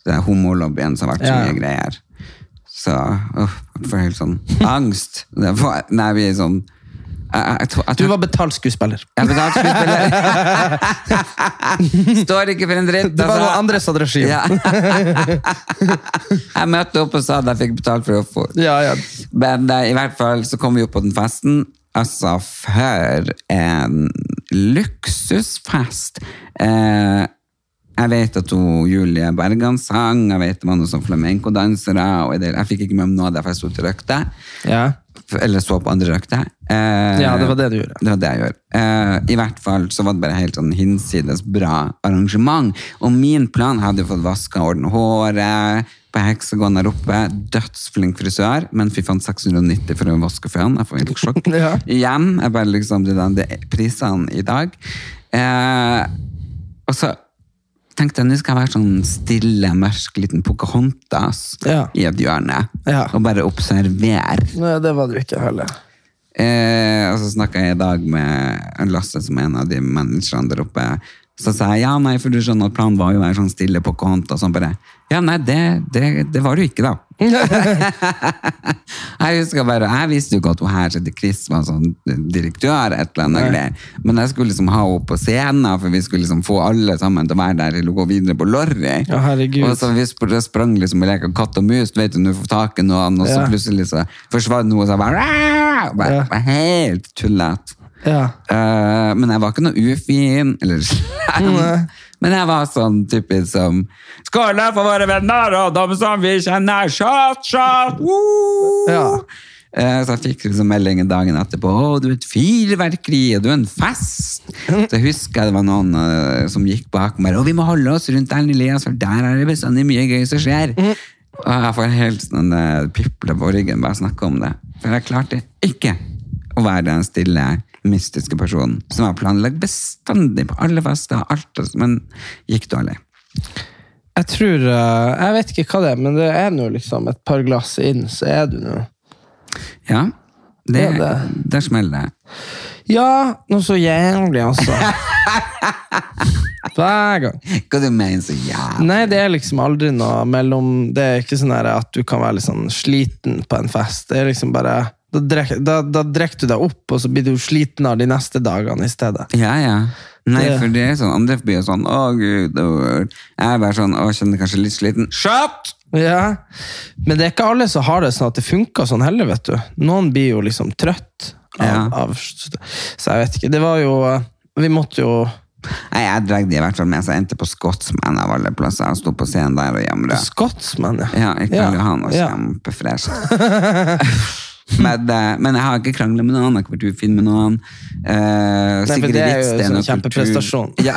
det 0.08 0.16
homolobbyen 0.24 0.96
som 0.96 1.08
har 1.08 1.14
vært 1.18 1.28
så 1.28 1.36
mye 1.36 1.56
greier. 1.60 1.92
Så 2.78 2.92
uff, 3.44 3.54
jeg 3.76 3.84
får 3.92 3.98
helt 4.06 4.16
sånn 4.16 4.36
angst. 4.64 5.12
Var, 5.36 5.84
nei, 5.92 6.10
vi 6.16 6.22
er 6.30 6.34
sånn 6.40 6.62
jeg, 7.28 7.42
jeg, 7.44 7.56
jeg, 7.60 7.68
tror- 7.68 7.84
jeg, 7.88 7.96
Du 7.98 8.06
var 8.08 8.20
betalt 8.22 8.54
skuespiller. 8.56 9.02
Jeg 9.18 9.26
betalt 9.28 9.54
skuespiller. 9.58 10.00
Står 12.26 12.52
ikke 12.54 12.68
for 12.70 12.80
en 12.80 12.88
dritt. 12.88 13.12
Det 13.16 13.24
var 13.26 13.34
altså. 13.36 13.44
noen 13.44 13.58
andres 13.62 13.88
regi. 14.02 14.24
Ja. 14.28 14.42
jeg 16.58 16.66
møtte 16.72 17.02
opp 17.04 17.14
og 17.18 17.22
sa 17.24 17.40
at 17.42 17.50
jeg 17.52 17.60
fikk 17.64 17.72
betalt 17.82 18.04
for 18.08 18.14
å 18.20 18.24
få 18.26 18.46
Ja, 18.58 18.78
ja. 18.86 18.94
Men 19.32 19.68
eh, 19.74 19.90
i 19.92 19.96
hvert 19.96 20.16
fall 20.18 20.44
så 20.48 20.56
kom 20.60 20.78
vi 20.78 20.84
opp 20.86 20.94
på 20.96 21.04
den 21.04 21.14
festen. 21.16 21.66
Altså, 21.98 22.36
for 22.42 23.32
en 23.52 24.08
luksusfest! 24.52 26.20
Eh, 26.60 27.24
jeg 27.98 28.10
vet 28.12 28.36
at 28.40 28.50
hun, 28.54 28.86
Julie 28.88 29.32
Bergan 29.34 29.78
sang, 29.78 30.28
jeg 30.30 30.38
vet 30.38 30.60
sånn 30.62 31.02
flamenco-dansere. 31.02 32.06
og 32.26 32.40
jeg- 32.40 32.66
fikk 32.68 32.86
ikke 32.86 32.94
med 32.94 33.08
meg 33.08 33.16
noe 33.18 33.26
av 33.26 33.34
det, 33.34 33.42
for 33.42 33.50
jeg 33.50 33.56
sto 33.56 33.68
til 33.68 33.84
røkte. 33.84 34.30
ja. 34.64 34.92
Eller 35.42 35.60
så 35.60 35.76
på 35.82 35.90
andre 35.90 36.14
røkte. 36.14 36.38
Eh, 36.70 37.20
Ja, 37.20 37.36
det 37.36 37.48
var 37.48 37.56
det 37.56 37.70
du 37.70 37.76
gjorde. 37.82 37.96
Det 38.00 38.08
var 38.08 38.16
det 38.16 38.28
jeg 38.30 38.40
gjorde. 38.40 38.58
Eh, 38.72 39.20
I 39.28 39.36
hvert 39.36 39.58
fall 39.58 39.88
så 39.90 40.02
var 40.04 40.12
det 40.14 40.20
bare 40.22 40.32
helt 40.38 40.54
sånn 40.54 40.72
hinsides 40.72 41.42
bra 41.42 41.92
arrangement. 42.02 42.74
Og 43.02 43.12
min 43.12 43.46
plan 43.48 43.78
hadde 43.78 43.98
jo 43.98 44.04
fått 44.06 44.22
vaska 44.22 44.56
og 44.62 44.76
ordna 44.76 44.88
håret 44.88 45.84
på 46.14 46.20
Heksagon 46.24 46.74
der 46.76 46.84
oppe. 46.88 47.28
Dødsflink 47.50 48.16
frisør, 48.16 48.68
men 48.72 48.88
fy 48.88 49.02
faen, 49.02 49.20
690 49.20 49.94
for 49.98 50.06
å 50.06 50.18
vaske 50.22 50.48
føn. 50.48 50.78
Jeg 50.78 50.86
får 50.86 50.98
helt 51.02 51.18
sjokk. 51.18 51.46
Ja. 51.58 51.76
Igjen. 51.86 52.40
Jeg 52.40 52.52
bare 52.52 52.64
liksom, 52.72 53.04
det, 53.04 53.16
det 53.36 53.50
er 53.52 53.66
prisene 53.68 54.32
i 54.32 54.40
dag. 54.40 54.70
Eh, 55.34 56.06
og 56.88 56.94
så 56.94 57.12
tenkte 57.98 58.22
jeg 58.22 58.28
nå 58.30 58.38
skal 58.38 58.54
jeg 58.54 58.60
være 58.62 58.74
sånn 58.76 59.04
stille, 59.06 59.70
mørk 59.76 60.16
liten 60.22 60.42
Pocahontas 60.46 61.42
Ja. 61.66 61.88
i 61.98 62.06
et 62.08 62.16
hjørne. 62.22 62.62
Ja. 62.86 63.04
Og 63.12 63.22
bare 63.26 63.44
observere. 63.46 64.46
Nei, 64.56 64.74
det 64.84 64.94
var 64.96 65.10
du 65.10 65.18
ikke 65.20 65.40
heller. 65.42 65.68
Eh, 66.38 67.08
og 67.10 67.18
så 67.18 67.32
snakka 67.34 67.58
jeg 67.64 67.74
i 67.74 67.78
dag 67.80 68.04
med 68.06 68.90
Lasse, 68.94 69.20
som 69.24 69.38
er 69.40 69.48
en 69.48 69.56
av 69.58 69.68
de 69.68 69.80
managerne 69.82 70.48
der 70.52 70.62
oppe. 70.62 70.84
Så 71.38 71.52
sa 71.54 71.72
jeg 71.74 71.82
ja, 71.84 71.96
nei, 72.02 72.16
for 72.22 72.30
du 72.34 72.38
skjønner 72.42 72.70
at 72.70 72.74
planen 72.76 72.98
var 72.98 73.12
jo 73.14 73.20
å 73.20 73.24
være 73.26 73.38
sånn 73.40 73.50
stille 73.50 73.82
Pocahontas. 73.82 74.40
Sånn 74.42 74.54
bare 74.54 74.72
Ja, 75.10 75.20
nei, 75.24 75.38
det, 75.40 75.58
det, 75.94 76.02
det 76.34 76.40
var 76.44 76.56
du 76.58 76.62
ikke, 76.66 76.82
da. 76.84 76.96
jeg 79.18 79.38
husker 79.40 79.64
bare, 79.66 79.88
jeg 79.90 80.10
visste 80.12 80.36
jo 80.36 80.40
ikke 80.42 80.52
at 80.54 80.60
hun 80.62 80.70
her 80.70 80.90
heter 80.92 81.14
Chris, 81.18 81.40
var 81.50 81.64
sånn 81.66 81.94
direktør, 82.30 82.92
et 82.94 83.10
eller 83.16 83.24
annet 83.24 83.48
greier. 83.48 83.72
Men 84.04 84.20
jeg 84.22 84.32
skulle 84.34 84.50
liksom 84.52 84.68
ha 84.72 84.82
henne 84.84 85.06
på 85.08 85.18
scenen, 85.18 85.68
for 85.80 85.88
vi 85.94 86.02
skulle 86.04 86.22
liksom 86.26 86.42
få 86.46 86.60
alle 86.66 86.94
sammen 87.00 87.26
til 87.28 87.34
å 87.38 87.40
være 87.40 87.58
der 87.62 87.80
og 87.88 87.96
gå 88.02 88.06
videre 88.12 88.36
på 88.38 88.46
Lorry. 88.48 88.84
Ja. 89.08 89.22
Og 89.68 89.74
så 89.80 89.90
vi 89.96 90.04
sp- 90.06 90.38
sprang 90.44 90.76
liksom 90.78 91.02
og 91.04 91.10
leka 91.10 91.32
katt 91.40 91.58
og 91.60 91.66
mus, 91.68 91.90
du 91.96 92.02
vet 92.02 92.14
du, 92.14 92.20
nå 92.22 92.36
får 92.38 92.52
tak 92.52 92.78
i 92.78 92.86
noen, 92.86 93.18
og 93.24 93.26
så 93.32 93.40
Ja. 93.42 93.48
plutselig 93.50 93.88
så 93.90 94.04
forsvant 94.32 94.68
noe, 94.70 94.84
og 94.84 94.88
så 94.92 95.00
bare, 95.00 95.24
bare, 95.98 96.22
bare 96.30 96.44
helt 96.52 97.08
tullete. 97.18 97.74
Ja. 98.06 98.28
Uh, 98.46 99.10
men 99.18 99.26
jeg 99.34 99.40
var 99.42 99.50
ikke 99.50 99.64
noe 99.66 99.74
ufin, 99.90 100.52
eller 100.62 100.78
slem. 100.86 101.88
Men 102.22 102.34
jeg 102.34 102.48
var 102.50 102.64
sånn 102.66 103.02
typisk 103.10 103.52
som 103.52 103.84
Skål 104.26 104.58
for 104.74 104.84
våre 104.84 105.06
venner 105.08 105.54
og 105.60 105.76
dem 105.76 105.94
som 105.98 106.20
vi 106.22 106.34
kjenner! 106.44 106.90
Shot, 106.92 107.44
shot! 107.46 108.00
Woo! 108.02 108.88
Ja. 108.90 109.04
Eh, 109.78 110.00
Så 110.02 110.16
jeg 110.16 110.22
fikk 110.24 110.48
liksom 110.48 110.68
meldingen 110.72 111.08
dagen 111.10 111.36
etterpå. 111.38 111.70
Å, 111.70 112.00
du 112.02 112.08
er 112.10 112.16
et 112.16 112.26
fyrverkeri, 112.26 113.22
og 113.36 113.44
du 113.44 113.50
er 113.52 113.58
en 113.58 113.68
fest! 113.68 114.48
Så 114.66 114.96
jeg 114.96 115.04
husker 115.06 115.48
det 115.48 115.54
var 115.56 115.66
noen 115.66 115.94
uh, 115.94 116.48
som 116.50 116.66
gikk 116.68 116.88
bak 116.94 117.20
meg. 117.22 117.38
Og 117.38 117.46
vi 117.48 117.54
må 117.56 117.66
holde 117.68 117.94
oss 117.94 118.08
rundt 118.12 118.32
Erlend 118.34 118.56
Elias, 118.56 118.88
for 118.88 118.96
der 118.98 119.22
er 119.22 119.38
det 119.38 119.48
bestandig 119.48 119.86
mye 119.88 120.08
gøy 120.10 120.26
som 120.28 120.42
skjer. 120.42 120.74
Og 121.38 121.48
jeg 121.54 121.74
får 121.78 121.94
helt 121.94 122.24
sånn 122.26 122.50
uh, 122.50 122.88
piple 122.96 123.36
på 123.38 123.52
ryggen 123.54 123.84
bare 123.84 124.00
snakke 124.00 124.26
om 124.26 124.40
det. 124.42 124.52
For 124.82 124.96
jeg 124.96 125.06
klarte 125.08 125.42
ikke 125.64 125.94
å 126.58 126.64
være 126.66 126.88
den 126.88 127.04
stille, 127.06 127.46
mystiske 127.84 128.36
personen 128.38 128.80
som 128.90 129.04
har 129.06 129.14
planlagt 129.18 129.60
bestandig 129.62 130.48
på 130.50 130.56
alle 130.64 130.82
fester, 130.82 131.22
alt, 131.30 131.60
men 131.78 132.00
gikk 132.50 132.68
dårlig. 132.72 132.96
Jeg 134.18 134.26
tror 134.32 134.64
eh, 134.66 135.10
Jeg 135.22 135.34
vet 135.36 135.52
ikke 135.54 135.66
hva 135.70 135.80
det 135.84 135.90
er, 135.92 136.00
men 136.02 136.16
det 136.18 136.30
er 136.34 136.48
nå 136.50 136.64
liksom 136.74 137.06
et 137.12 137.20
par 137.28 137.44
glass 137.46 137.76
inn, 137.78 138.08
så 138.10 138.26
er 138.26 138.48
du 138.50 138.56
nå 138.64 138.78
Ja, 139.88 140.08
det, 140.66 140.82
Ja, 140.82 140.90
det- 140.98 141.44
der 141.54 141.60
smeller 141.64 142.08
det. 142.08 142.12
Ja, 142.88 143.36
noe 143.52 143.60
så 143.62 143.76
jævlig, 143.76 144.40
altså. 144.42 144.72
Hver 146.78 147.18
gang. 147.22 147.38
Hva 147.70 147.80
du 147.82 147.88
mener 147.94 148.22
så 148.24 148.34
jævlig? 148.36 148.86
Nei, 148.88 149.00
det 149.10 149.18
er 149.22 149.32
liksom 149.32 149.60
aldri 149.62 149.90
noe 149.94 150.24
mellom 150.28 150.68
Det 150.96 151.04
er 151.04 151.22
ikke 151.24 151.38
sånn 151.40 151.52
at 151.54 151.90
du 151.94 152.02
kan 152.06 152.22
være 152.22 152.38
litt 152.38 152.46
sånn 152.46 152.68
sliten 152.72 153.42
på 153.48 153.58
en 153.58 153.70
fest. 153.72 154.08
Det 154.10 154.20
er 154.22 154.30
liksom 154.30 154.52
bare 154.54 154.76
Da 155.12 155.20
drikker 155.24 155.62
da, 155.64 155.78
da 155.82 156.02
drikker 156.04 156.42
du 156.42 156.46
deg 156.50 156.60
opp, 156.68 156.82
og 156.92 157.00
så 157.00 157.08
blir 157.08 157.24
du 157.24 157.32
sliten 157.40 157.86
av 157.88 157.96
de 158.00 158.04
neste 158.10 158.42
dagene 158.44 158.84
i 158.84 158.92
stedet. 158.92 159.24
Ja, 159.38 159.54
ja. 159.62 159.76
Nei, 160.28 160.42
Det- 160.44 160.58
for 160.60 160.68
det 160.68 160.82
er 160.84 160.96
sånn, 161.00 161.14
andre 161.14 161.36
blir 161.40 161.54
jo 161.56 161.62
sånn, 161.64 161.86
å 161.88 162.12
gud, 162.18 162.52
å, 162.60 163.08
jeg 163.08 163.48
er 163.48 163.58
bare 163.62 163.72
sånn, 163.72 163.94
å, 163.96 164.10
kjenner 164.12 164.36
kanskje 164.36 164.60
litt 164.60 164.72
sliten. 164.76 165.08
Shut! 165.10 165.72
Ja, 165.96 166.36
Men 167.06 167.16
det 167.16 167.24
er 167.24 167.30
ikke 167.32 167.46
alle 167.48 167.66
som 167.72 167.82
har 167.82 168.02
det 168.04 168.10
sånn 168.12 168.26
at 168.28 168.34
det 168.36 168.44
funker 168.44 168.84
sånn 168.84 169.00
heller, 169.02 169.24
vet 169.24 169.44
du. 169.48 169.56
Noen 169.80 170.12
blir 170.12 170.34
jo 170.34 170.42
liksom 170.44 170.74
trøtt 170.76 171.32
av, 171.58 171.66
Ja. 171.66 171.88
av 171.90 172.12
Så 172.14 173.08
jeg 173.08 173.24
vet 173.24 173.36
ikke. 173.38 173.50
Det 173.50 173.60
var 173.62 173.78
jo 173.80 173.94
Vi 174.60 174.68
måtte 174.68 174.98
jo 174.98 175.30
Nei, 175.92 176.02
jeg 176.04 176.26
dregde 176.28 176.52
i 176.54 176.60
hvert 176.60 176.76
fall 176.76 176.86
med, 176.86 177.02
så 177.02 177.12
jeg 177.14 177.22
endte 177.24 177.36
på 177.36 177.46
Scotsman 177.48 178.18
av 178.18 178.30
alle 178.30 178.50
plasser. 178.52 178.84
Jeg 178.86 178.96
sto 179.00 179.10
på 179.12 179.26
scenen 179.26 179.56
der 179.56 179.74
og 179.74 179.82
jamret. 179.82 180.18
Scotsman, 180.22 180.98
ja. 180.98 181.08
Ja, 181.14 181.32
i 181.42 181.48
Karl 181.48 181.74
Johan 181.74 182.02
var 182.02 182.12
ja. 182.12 182.28
kjempefresh. 182.28 183.08
men, 184.76 185.08
eh, 185.10 185.34
men 185.40 185.56
jeg 185.56 185.64
har 185.64 185.80
ikke 185.80 185.94
kranglet 185.96 186.26
med 186.26 186.34
noen, 186.36 186.52
jeg 186.52 186.60
har 186.60 186.64
ikke 186.66 186.74
vært 186.76 186.86
ufin 186.92 187.16
med 187.16 187.26
noen. 187.26 187.58
Uh, 188.04 188.84
Nei, 188.84 188.98
for 189.00 189.14
det 189.14 189.22
er 189.24 189.40
jo 189.40 189.54
en 189.56 189.78
sånn 189.78 189.86
kjempeprestasjon. 189.88 190.72
Ja. 190.84 190.94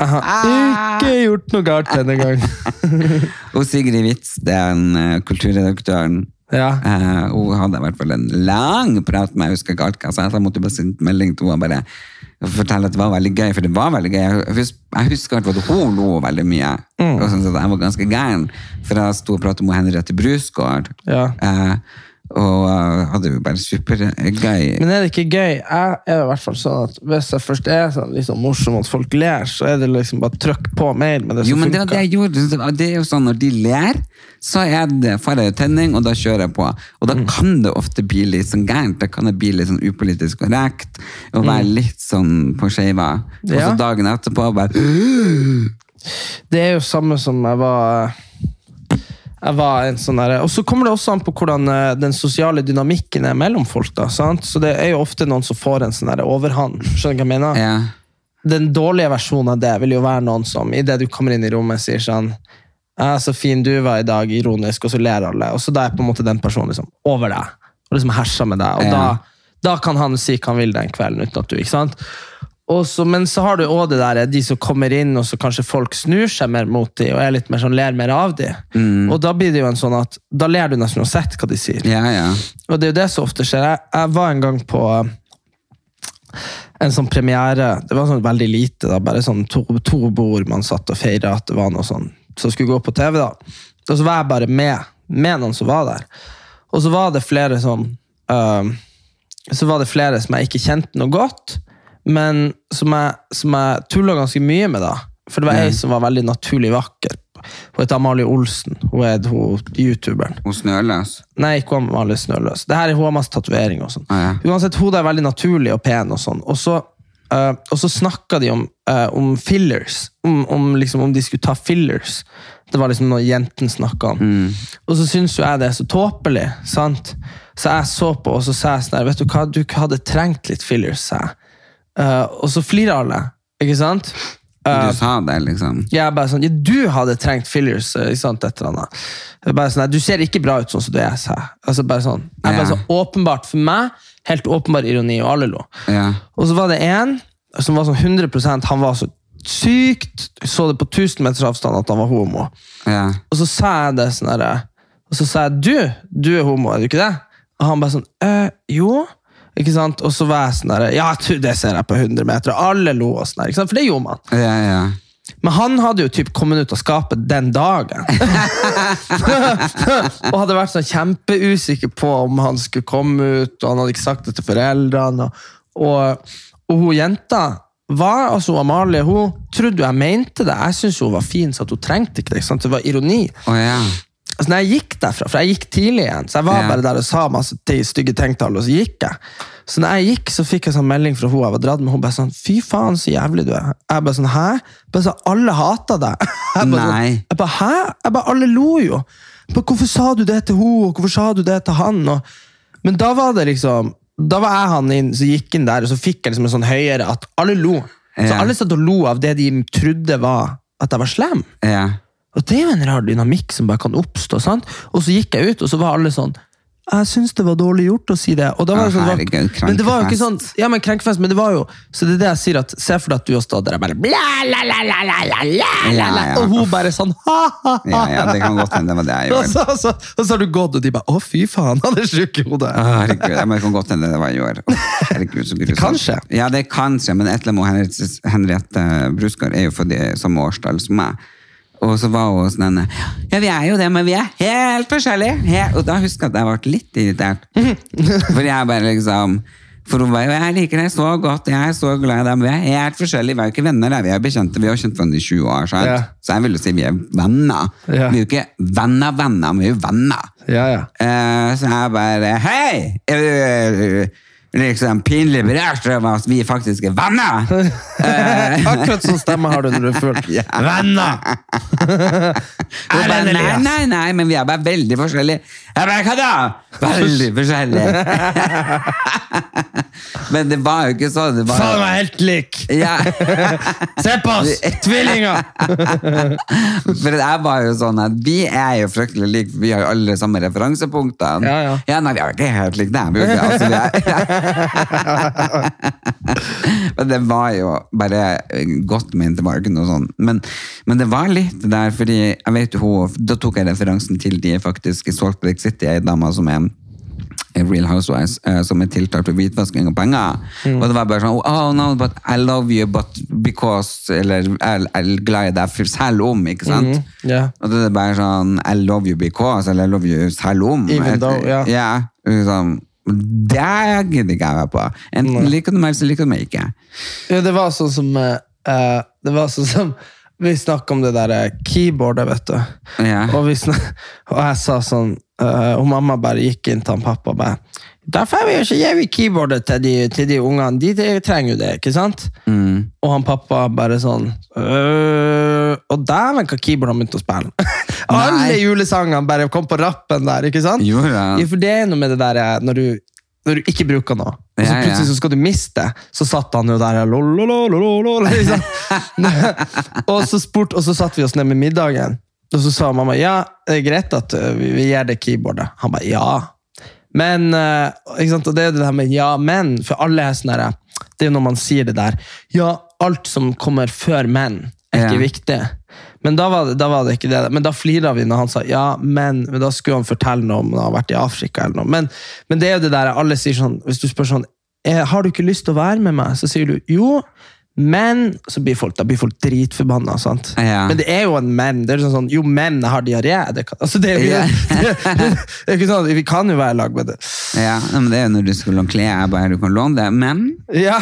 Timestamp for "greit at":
363.86-364.34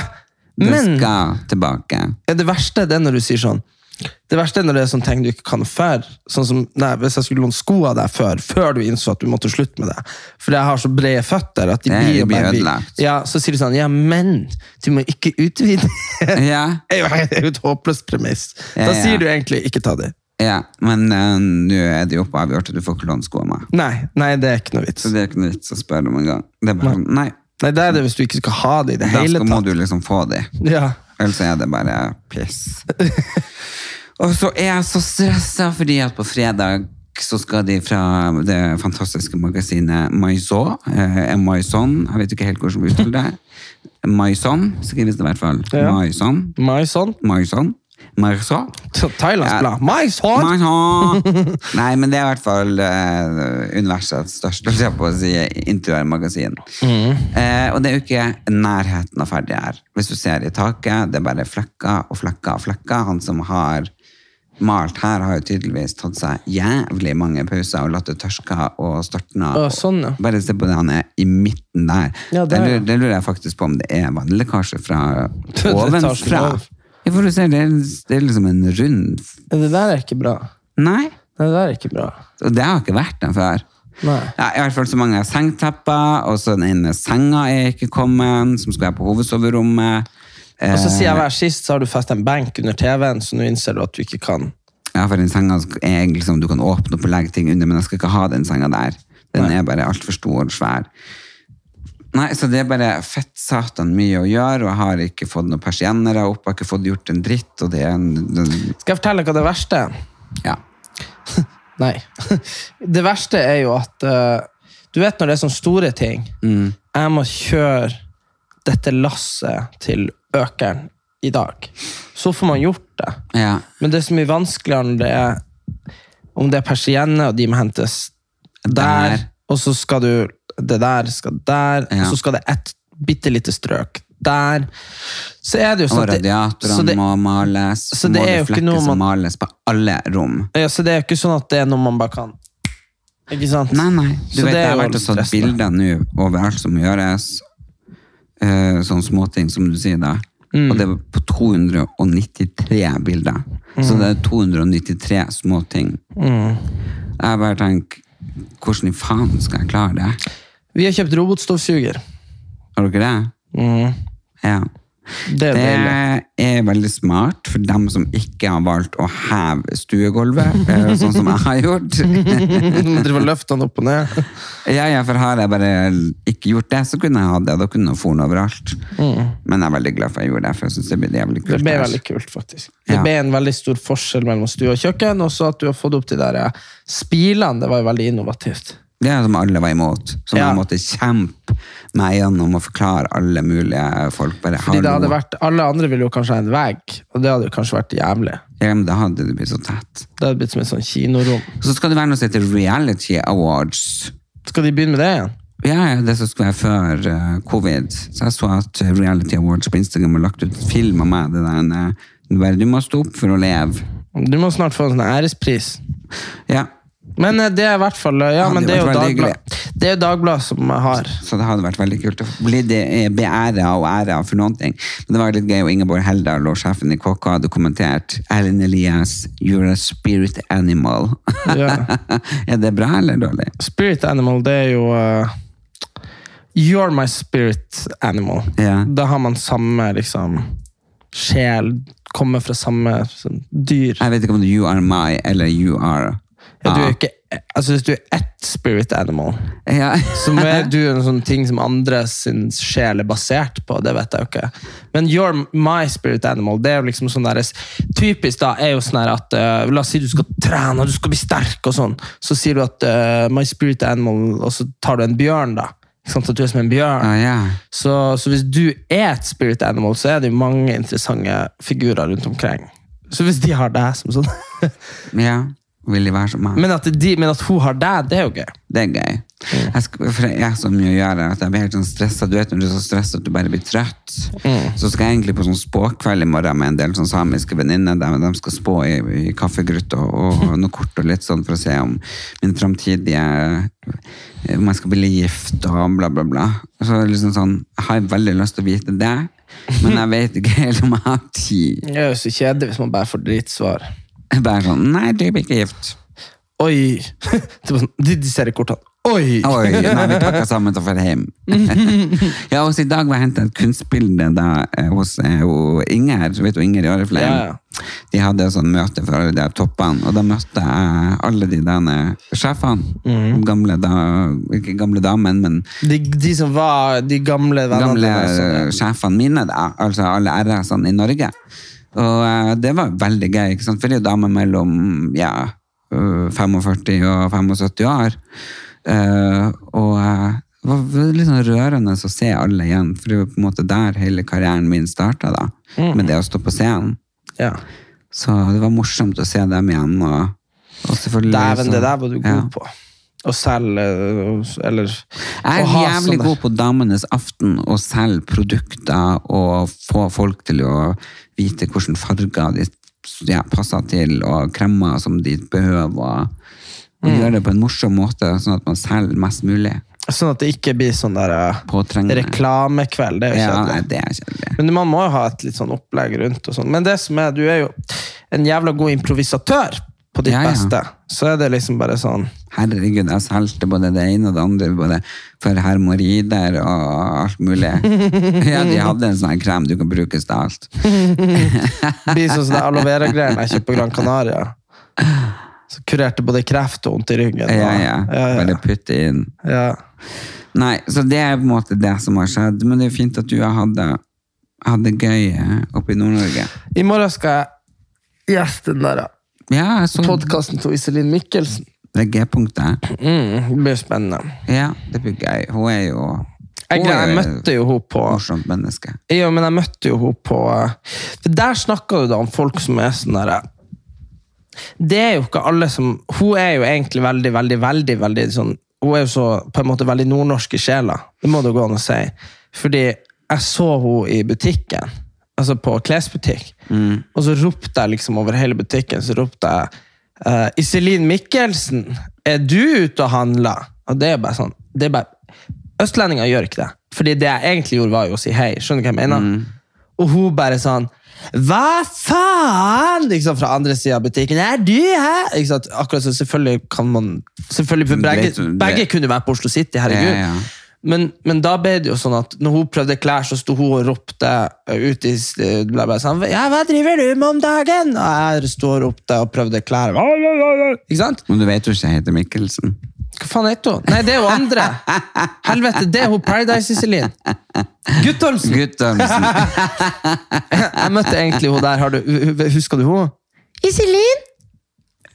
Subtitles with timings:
[0.59, 2.04] du men skal tilbake.
[2.28, 3.64] Ja, det verste er det når du sier sånn
[3.98, 6.04] Det verste er når det er sånne ting du ikke kan før.
[6.30, 9.22] Sånn som, nei, Hvis jeg skulle låne sko av deg før, før du innså at
[9.24, 10.04] du måtte slutte med det.
[10.38, 13.00] For jeg har så brede føtter at de nei, blir, blir ødelagt.
[13.02, 14.48] Ja, Så sier de sånn Ja, men
[14.84, 15.88] du må ikke utvide.
[16.52, 18.52] Ja, Det er jo et håpløst premiss.
[18.76, 20.12] Da sier du egentlig ikke ta det.
[20.38, 23.40] ja, men uh, nå er det jo oppe avgjort at du får ikke låne sko
[23.42, 23.66] av meg.
[23.74, 25.02] Nei, nei, det er ikke noe vits.
[25.02, 26.44] Så det er ikke noe vits å spørre om en gang.
[26.62, 28.94] Det er bare sånn, nei, Nei, Det er det hvis du ikke skal ha det
[28.94, 30.44] i det da hele skal, må du liksom få det.
[30.62, 30.92] Ja.
[31.18, 31.96] Ellers er det bare
[32.31, 32.85] piss.
[34.22, 36.87] Og så er jeg så stressa fordi at på fredag
[37.18, 42.85] så skal de fra det fantastiske magasinet Maison, eh, Maison, jeg vet ikke helt hvordan
[42.85, 43.33] vi uttaler det.
[44.07, 45.59] Maison, skrives det i hvert fall.
[45.72, 45.90] Ja.
[45.90, 47.14] Maison, Maison.
[47.22, 47.74] Maison,
[48.18, 48.66] Maison.
[49.18, 49.58] Thailands Ja.
[49.62, 49.82] blad.
[51.78, 55.34] Nei, men det er i hvert fall eh, universets største, jeg på å si,
[55.70, 56.56] interiørmagasin.
[56.82, 59.78] Eh, og det er jo ikke nærheten av ferdig her.
[59.94, 63.06] Hvis du ser i taket, det er bare flekker og flekker og flekker.
[63.12, 63.87] Han som har
[64.58, 68.96] malt her, har jo tydeligvis tatt seg jævlig mange pauser og latt det tørke og
[69.06, 69.52] størtne.
[69.54, 70.11] Å, sånn, ja.
[70.18, 72.11] Bare se på det, han er i midten der.
[72.34, 72.58] Ja, det,
[72.88, 75.28] lurer, jeg faktisk på om det er vannlekkasje fra
[75.76, 76.42] ovenfra.
[77.14, 77.73] For du ser, det er,
[78.09, 80.37] det er liksom en rund Det der er ikke bra.
[80.79, 82.09] Nei, Det der er ikke bra.
[82.44, 83.64] og det har ikke vært den før.
[84.07, 84.21] Nei.
[84.38, 88.61] Ja, I hvert fall så mange sengtepper, og så den ene senga er ikke kommet,
[88.62, 90.07] som skal være på hovedsoverommet.
[90.61, 93.21] Eh, Og så sier jeg hver sist, så har du festet en benk under TV-en,
[93.23, 94.53] så nå innser du at du ikke kan.
[94.94, 97.77] Ja, for den senga er liksom, du kan åpne opp og legge ting under, men
[97.79, 98.94] jeg skal ikke ha den senga der.
[99.35, 99.59] Den Nei.
[99.59, 100.87] er bare altfor stor og svær.
[102.16, 105.49] Nei, så det er bare fett satan mye å gjøre, og jeg har ikke fått
[105.51, 108.49] noen persiennere opp, jeg har ikke fått gjort en dritt, og det er en, den,
[108.81, 109.99] Skal jeg fortelle deg hva det verste er?
[110.47, 110.57] ja.
[111.79, 111.92] Nei.
[112.97, 114.40] Det verste er jo at uh,
[114.90, 117.92] Du vet når det er sånne store ting Jeg må kjøre
[118.66, 120.88] dette lasset til økeren
[121.23, 121.68] i dag.
[122.18, 123.12] Så får man gjort det.
[123.38, 123.53] Ja.
[123.81, 125.38] Men det er så mye vanskeligere når det er
[126.38, 127.94] om det er persienne, og de må hentes
[128.64, 128.75] der,
[129.14, 129.25] Der.
[129.51, 130.11] og så skal du
[130.61, 132.03] Det der skal der, Ja.
[132.05, 132.75] og så skal det ett
[133.07, 134.66] bitte lite strøk der.
[135.40, 138.87] Så er det jo sånn at radiatorene må males, så det må det flekkes og
[138.88, 140.49] man- males på alle rom.
[140.57, 142.33] Ja, så det er jo ikke sånn at det er noe man bare kan
[143.31, 143.73] Ikke sant?
[143.73, 144.09] Nei, nei.
[144.33, 147.40] Du Så vet, jeg har vært og tatt bilder nå overalt som gjøres.
[148.42, 150.14] Uh, sånne småting, som du sier da.
[150.55, 150.71] Mm.
[150.71, 153.44] Og det var på 293 bilder.
[153.83, 153.99] Så Mm.
[153.99, 155.99] det er 293 småting.
[156.16, 157.99] Jeg bare tenker,
[158.62, 160.33] hvordan i faen skal jeg klare det?
[160.78, 161.96] Vi har kjøpt robotstøvsuger.
[162.78, 163.14] Har dere det?
[163.58, 163.94] Mm.
[164.44, 164.60] Ja.
[165.32, 170.92] Det Det er veldig smart for dem som ikke har valgt å heve stuegulvet, eh,
[171.00, 171.98] sånn som jeg har gjort.
[172.84, 174.14] Du driver løfter den opp og ned.
[174.68, 175.70] Ja, ja, for har jeg bare
[176.28, 177.58] ikke gjort det, så kunne jeg hatt det.
[177.58, 178.74] Da kunne jeg foren overalt.
[178.98, 181.42] Men jeg er veldig glad for jeg gjorde det, for jeg synes det blir jævlig
[181.42, 181.54] kult.
[181.54, 181.56] Mm.
[181.56, 182.74] Det ble veldig kult, faktisk.
[182.92, 185.78] Det ble en veldig stor forskjell mellom stue og kjøkken, og så at du har
[185.78, 188.76] fått opp de der eh, spilene, det var jo veldig innovativt.
[188.99, 190.17] Det er som alle var imot.
[190.27, 190.53] Som Ja.
[190.55, 191.55] måtte kjempe
[191.94, 194.40] meg gjennom og forklare alle mulige folk.
[194.42, 196.81] Bare, Fordi det hadde vært, Alle andre ville jo kanskje ha en vegg,
[197.15, 198.40] og det hadde jo kanskje vært jævlig.
[198.61, 200.07] Ja, men da hadde det blitt så tett.
[200.19, 201.42] Det hadde blitt som et sånn kinorom.
[201.61, 204.11] Så skal det være noe som heter Reality Awards.
[204.46, 205.31] Skal de begynne med det igjen?
[205.65, 207.90] Ja, det som skulle være før uh, covid.
[207.90, 211.33] Så jeg så at Reality Awards på Instagram har lagt ut film av meg.
[211.33, 211.94] Det der,
[212.51, 213.79] eh, du må stå opp for å leve.
[214.15, 215.81] Du må snart få en sånn ærespris.
[216.49, 216.67] Ja,
[217.17, 220.42] Men eh, det er i hvert fall Ja, men det er jo vært Dagblad.
[220.42, 224.37] Som har Så det hadde vært veldig kult å bli det- beæra og æra for
[224.37, 224.75] noen ting.
[225.06, 228.63] Men det var litt gøy, og Ingeborg Heldal og sjefen i KK hadde kommentert Erlend
[228.63, 231.13] Elias, you're a spirit animal.
[231.46, 231.98] Ja.
[232.50, 233.48] er det bra eller dårlig?
[233.63, 235.29] Spirit animal, det er jo uh,
[236.59, 238.42] You're my spirit animal.
[238.59, 238.85] Ja.
[238.85, 240.40] Da har man samme liksom
[241.15, 241.77] sjel,
[242.15, 243.94] kommer fra samme sånn, dyr.
[243.94, 246.17] Jeg vet ikke om det er you are my eller you are
[246.65, 246.90] Ja, du er Ah.
[246.90, 247.09] ikke,
[247.54, 249.35] altså Hvis du er ett spirit animal,
[249.67, 249.92] Ja.
[250.25, 253.79] så er du en sånn ting som andres sin sjel er basert på.
[253.85, 254.50] Det vet jeg jo ikke.
[254.94, 257.42] Men you're my spirit animal, det er jo liksom sånn der,
[257.98, 260.92] typisk da, er jo sånn at uh, La oss si du skal trene og du
[260.96, 261.98] skal bli sterk, og sånn.
[262.21, 265.69] Så sier du at uh, my spirit animal, og så tar du en bjørn, da.
[266.09, 267.04] Sant, at du er som en bjørn.
[267.04, 267.37] Ah, ja.
[267.71, 272.09] Så, så hvis du er et spirit animal, så er det jo mange interessante figurer
[272.09, 272.65] rundt omkring.
[273.13, 274.29] Så hvis de har deg som sånn
[275.29, 275.42] ja.
[275.88, 276.58] Vil de være som meg?
[276.60, 278.52] men, at de, men at hun har deg, det er jo gøy.
[278.68, 279.18] Det er gøy.
[279.46, 282.26] Jeg, for jeg så mye å gjøre at jeg blir helt sånn stressa.
[282.26, 284.16] Du vet når du er så stressa at du bare blir trøtt.
[284.80, 287.96] Så skal jeg egentlig på sånn spåkveld i morgen med en del sånn samiske venninner.
[288.00, 288.96] der De skal spå i,
[289.30, 291.94] i kaffegrutt og, og noe kort og litt sånn for å se om
[292.42, 293.22] min framtidige
[294.56, 296.48] Om jeg skal bli gift og bla, bla, bla.
[296.82, 299.16] Så liksom sånn, Jeg har veldig lyst til å vite det,
[299.84, 301.86] men jeg vet ikke helt om jeg har tid.
[301.86, 303.86] Det er jo så kjedelig hvis man bare får drittsvar.
[304.44, 305.96] Bare sånn Nei, du blir ikke gift.
[306.62, 306.98] Oi!
[307.64, 308.83] Det var sånn, de, de ser i kortene.
[309.08, 309.40] Oi!
[309.46, 311.22] Oi, nei, vi pakka sammen og drar hjem.
[312.52, 316.35] ja, også I dag var jeg hentet et kunstbilde da, eh, hos eh, hun Inger.
[316.44, 317.24] Vet du Inger i Oriflame?
[317.24, 317.87] Ja, ja.
[318.10, 321.96] De hadde sånn møte for alle de toppene, og da møtte jeg alle de derne
[322.33, 322.96] sjefene.
[323.06, 323.44] Mm.
[323.46, 323.92] Gamle da,
[324.58, 329.46] Ikke gamle damen, men De, de som var de gamle vennene gamle sånn, sjefene mine,
[329.48, 331.31] da, altså alle RS-ene i Norge.
[331.96, 333.80] Og eh, det var veldig gøy, ikke sant?
[333.80, 334.72] for det er jo damer mellom
[335.16, 335.32] ja,
[335.94, 338.18] øh, 45 og 75 år.
[338.88, 343.28] Eh, og eh, det var litt sånn rørende å se alle igjen, for det var
[343.30, 345.30] på en måte der hele karrieren min starta.
[345.76, 345.94] Mm.
[346.00, 346.96] Med det å stå på scenen.
[347.38, 347.54] Ja.
[348.12, 349.96] Så det var morsomt å se dem igjen.
[350.02, 350.34] Og,
[350.88, 352.44] og selvfølgelig Dæven, det der var du god ja.
[352.52, 352.66] på.
[353.27, 353.85] Å selge
[354.62, 360.62] Eller Jeg er jævlig god på Damenes aften å selge produkter og få folk til
[360.62, 360.75] å
[361.38, 362.66] vite hvilke farger de
[363.27, 365.96] ja, passer til, og kremmer som de behøver.
[365.96, 366.29] Og,
[367.02, 367.14] og Mm.
[367.21, 369.71] gjøre det på en morsom måte, sånn at man selger mest mulig.
[370.10, 372.16] Sånn at det ikke blir sånn der eh, Påtrengende.
[372.25, 373.21] reklamekveld.
[373.23, 373.69] Det er jo Ja, kjedelig.
[373.75, 374.56] nei, det er kjedelig.
[374.58, 376.48] Men man må jo ha et litt sånn opplegg rundt.
[376.48, 376.66] og sånn.
[376.75, 377.69] Men det som er, du er jo
[378.33, 379.79] en jævla god improvisatør
[380.19, 380.50] på ditt Ja, ja.
[380.52, 380.81] beste.
[381.14, 382.27] Så er det liksom bare sånn
[382.58, 384.96] Herregud, jeg solgte både det ene og det andre, både
[385.44, 387.71] for hermorider og alt mulig.
[388.52, 390.66] Ja, de hadde en sånn krem du kan brukes til alt.
[390.83, 394.42] Blir sånn som det aloe vera-greiene jeg kjøpte på Gran Canaria.
[395.69, 397.44] Så kurerte både kreft og vondt i ryggen.
[397.52, 397.94] Ja, ja.
[398.08, 398.60] ja, Bare ja.
[398.64, 399.23] putte inn.
[399.46, 399.71] ja.
[400.58, 402.64] Nei, så det er på en måte det som har skjedd.
[402.66, 403.85] Men det er fint at du har hatt det,
[404.66, 406.46] hatt det gøy eh, oppe i Nord-Norge.
[406.75, 407.44] I morgen skal
[408.27, 409.06] jeg gjeste den der Ja,
[409.55, 411.67] jeg så podkasten til Iselin Mikkelsen.
[411.94, 412.85] det G-punktet.
[413.01, 414.19] Mm, det blir spennende.
[414.49, 415.46] Ja, det blir gøy.
[415.51, 416.03] Hun er jo
[416.71, 418.92] Jeg, er jeg møtte jo henne på morsomt menneske.
[419.11, 420.40] Ja, men jeg møtte jo henne på
[421.23, 423.40] For Der snakka du da om folk som er sånn derre
[424.77, 428.53] Det er jo ikke alle som Hun er jo egentlig veldig, veldig, veldig veldig sånn
[428.85, 430.94] Hun er jo så på en måte veldig nordnorsk i sjela.
[431.23, 431.99] Det må det gå an å si.
[432.55, 434.92] Fordi jeg så henne i butikken,
[435.38, 436.50] altså på klesbutikk,
[437.14, 439.68] og så ropte jeg liksom over hele butikken så ropte jeg
[440.26, 441.86] uh, Iselin Mikkelsen,
[442.26, 443.70] er du ute og handler?
[443.88, 445.14] Og det er bare sånn det er bare,
[445.82, 446.68] Østlendinger gjør ikke det.
[446.94, 448.52] Fordi det jeg egentlig gjorde, var jo å si hei.
[448.58, 449.26] Skjønner du hva jeg mener?
[449.98, 450.88] Og hun bare sånn
[451.34, 453.08] Hva faen?!
[453.10, 454.38] Liksom fra andre sida av butikken.
[454.38, 455.32] Er du her?!
[455.34, 455.66] Ikke sant?
[455.74, 457.08] Akkurat så selvfølgelig kan man
[457.50, 460.14] Selvfølgelig, begge, begge kunne være på Oslo City, herregud.
[460.14, 460.58] Ja, ja.
[460.87, 463.72] Men, men da ble det jo sånn at når hun prøvde klær, så sto hun
[463.81, 464.31] og ropte
[464.70, 467.96] ut i bla ble bare sånn, Ja, hva driver du med om dagen?
[467.98, 469.98] Og jeg sto og ropte og prøvde klær.
[470.79, 471.24] Ikke sant?
[471.26, 472.76] Men du vet jo ikke jeg heter Mikkelsen.
[473.18, 473.90] Hva faen heter hun?
[473.90, 474.68] Nei, det er hun andre.
[475.48, 477.10] Helvete, det er hun Paradise-Iselin.
[478.04, 478.54] Guttormsen!
[478.54, 479.29] Guttormsen.
[480.79, 481.83] Jeg møtte egentlig hun der.
[481.83, 481.98] Har du,
[482.54, 483.10] husker du hun?
[483.66, 484.27] Iselin?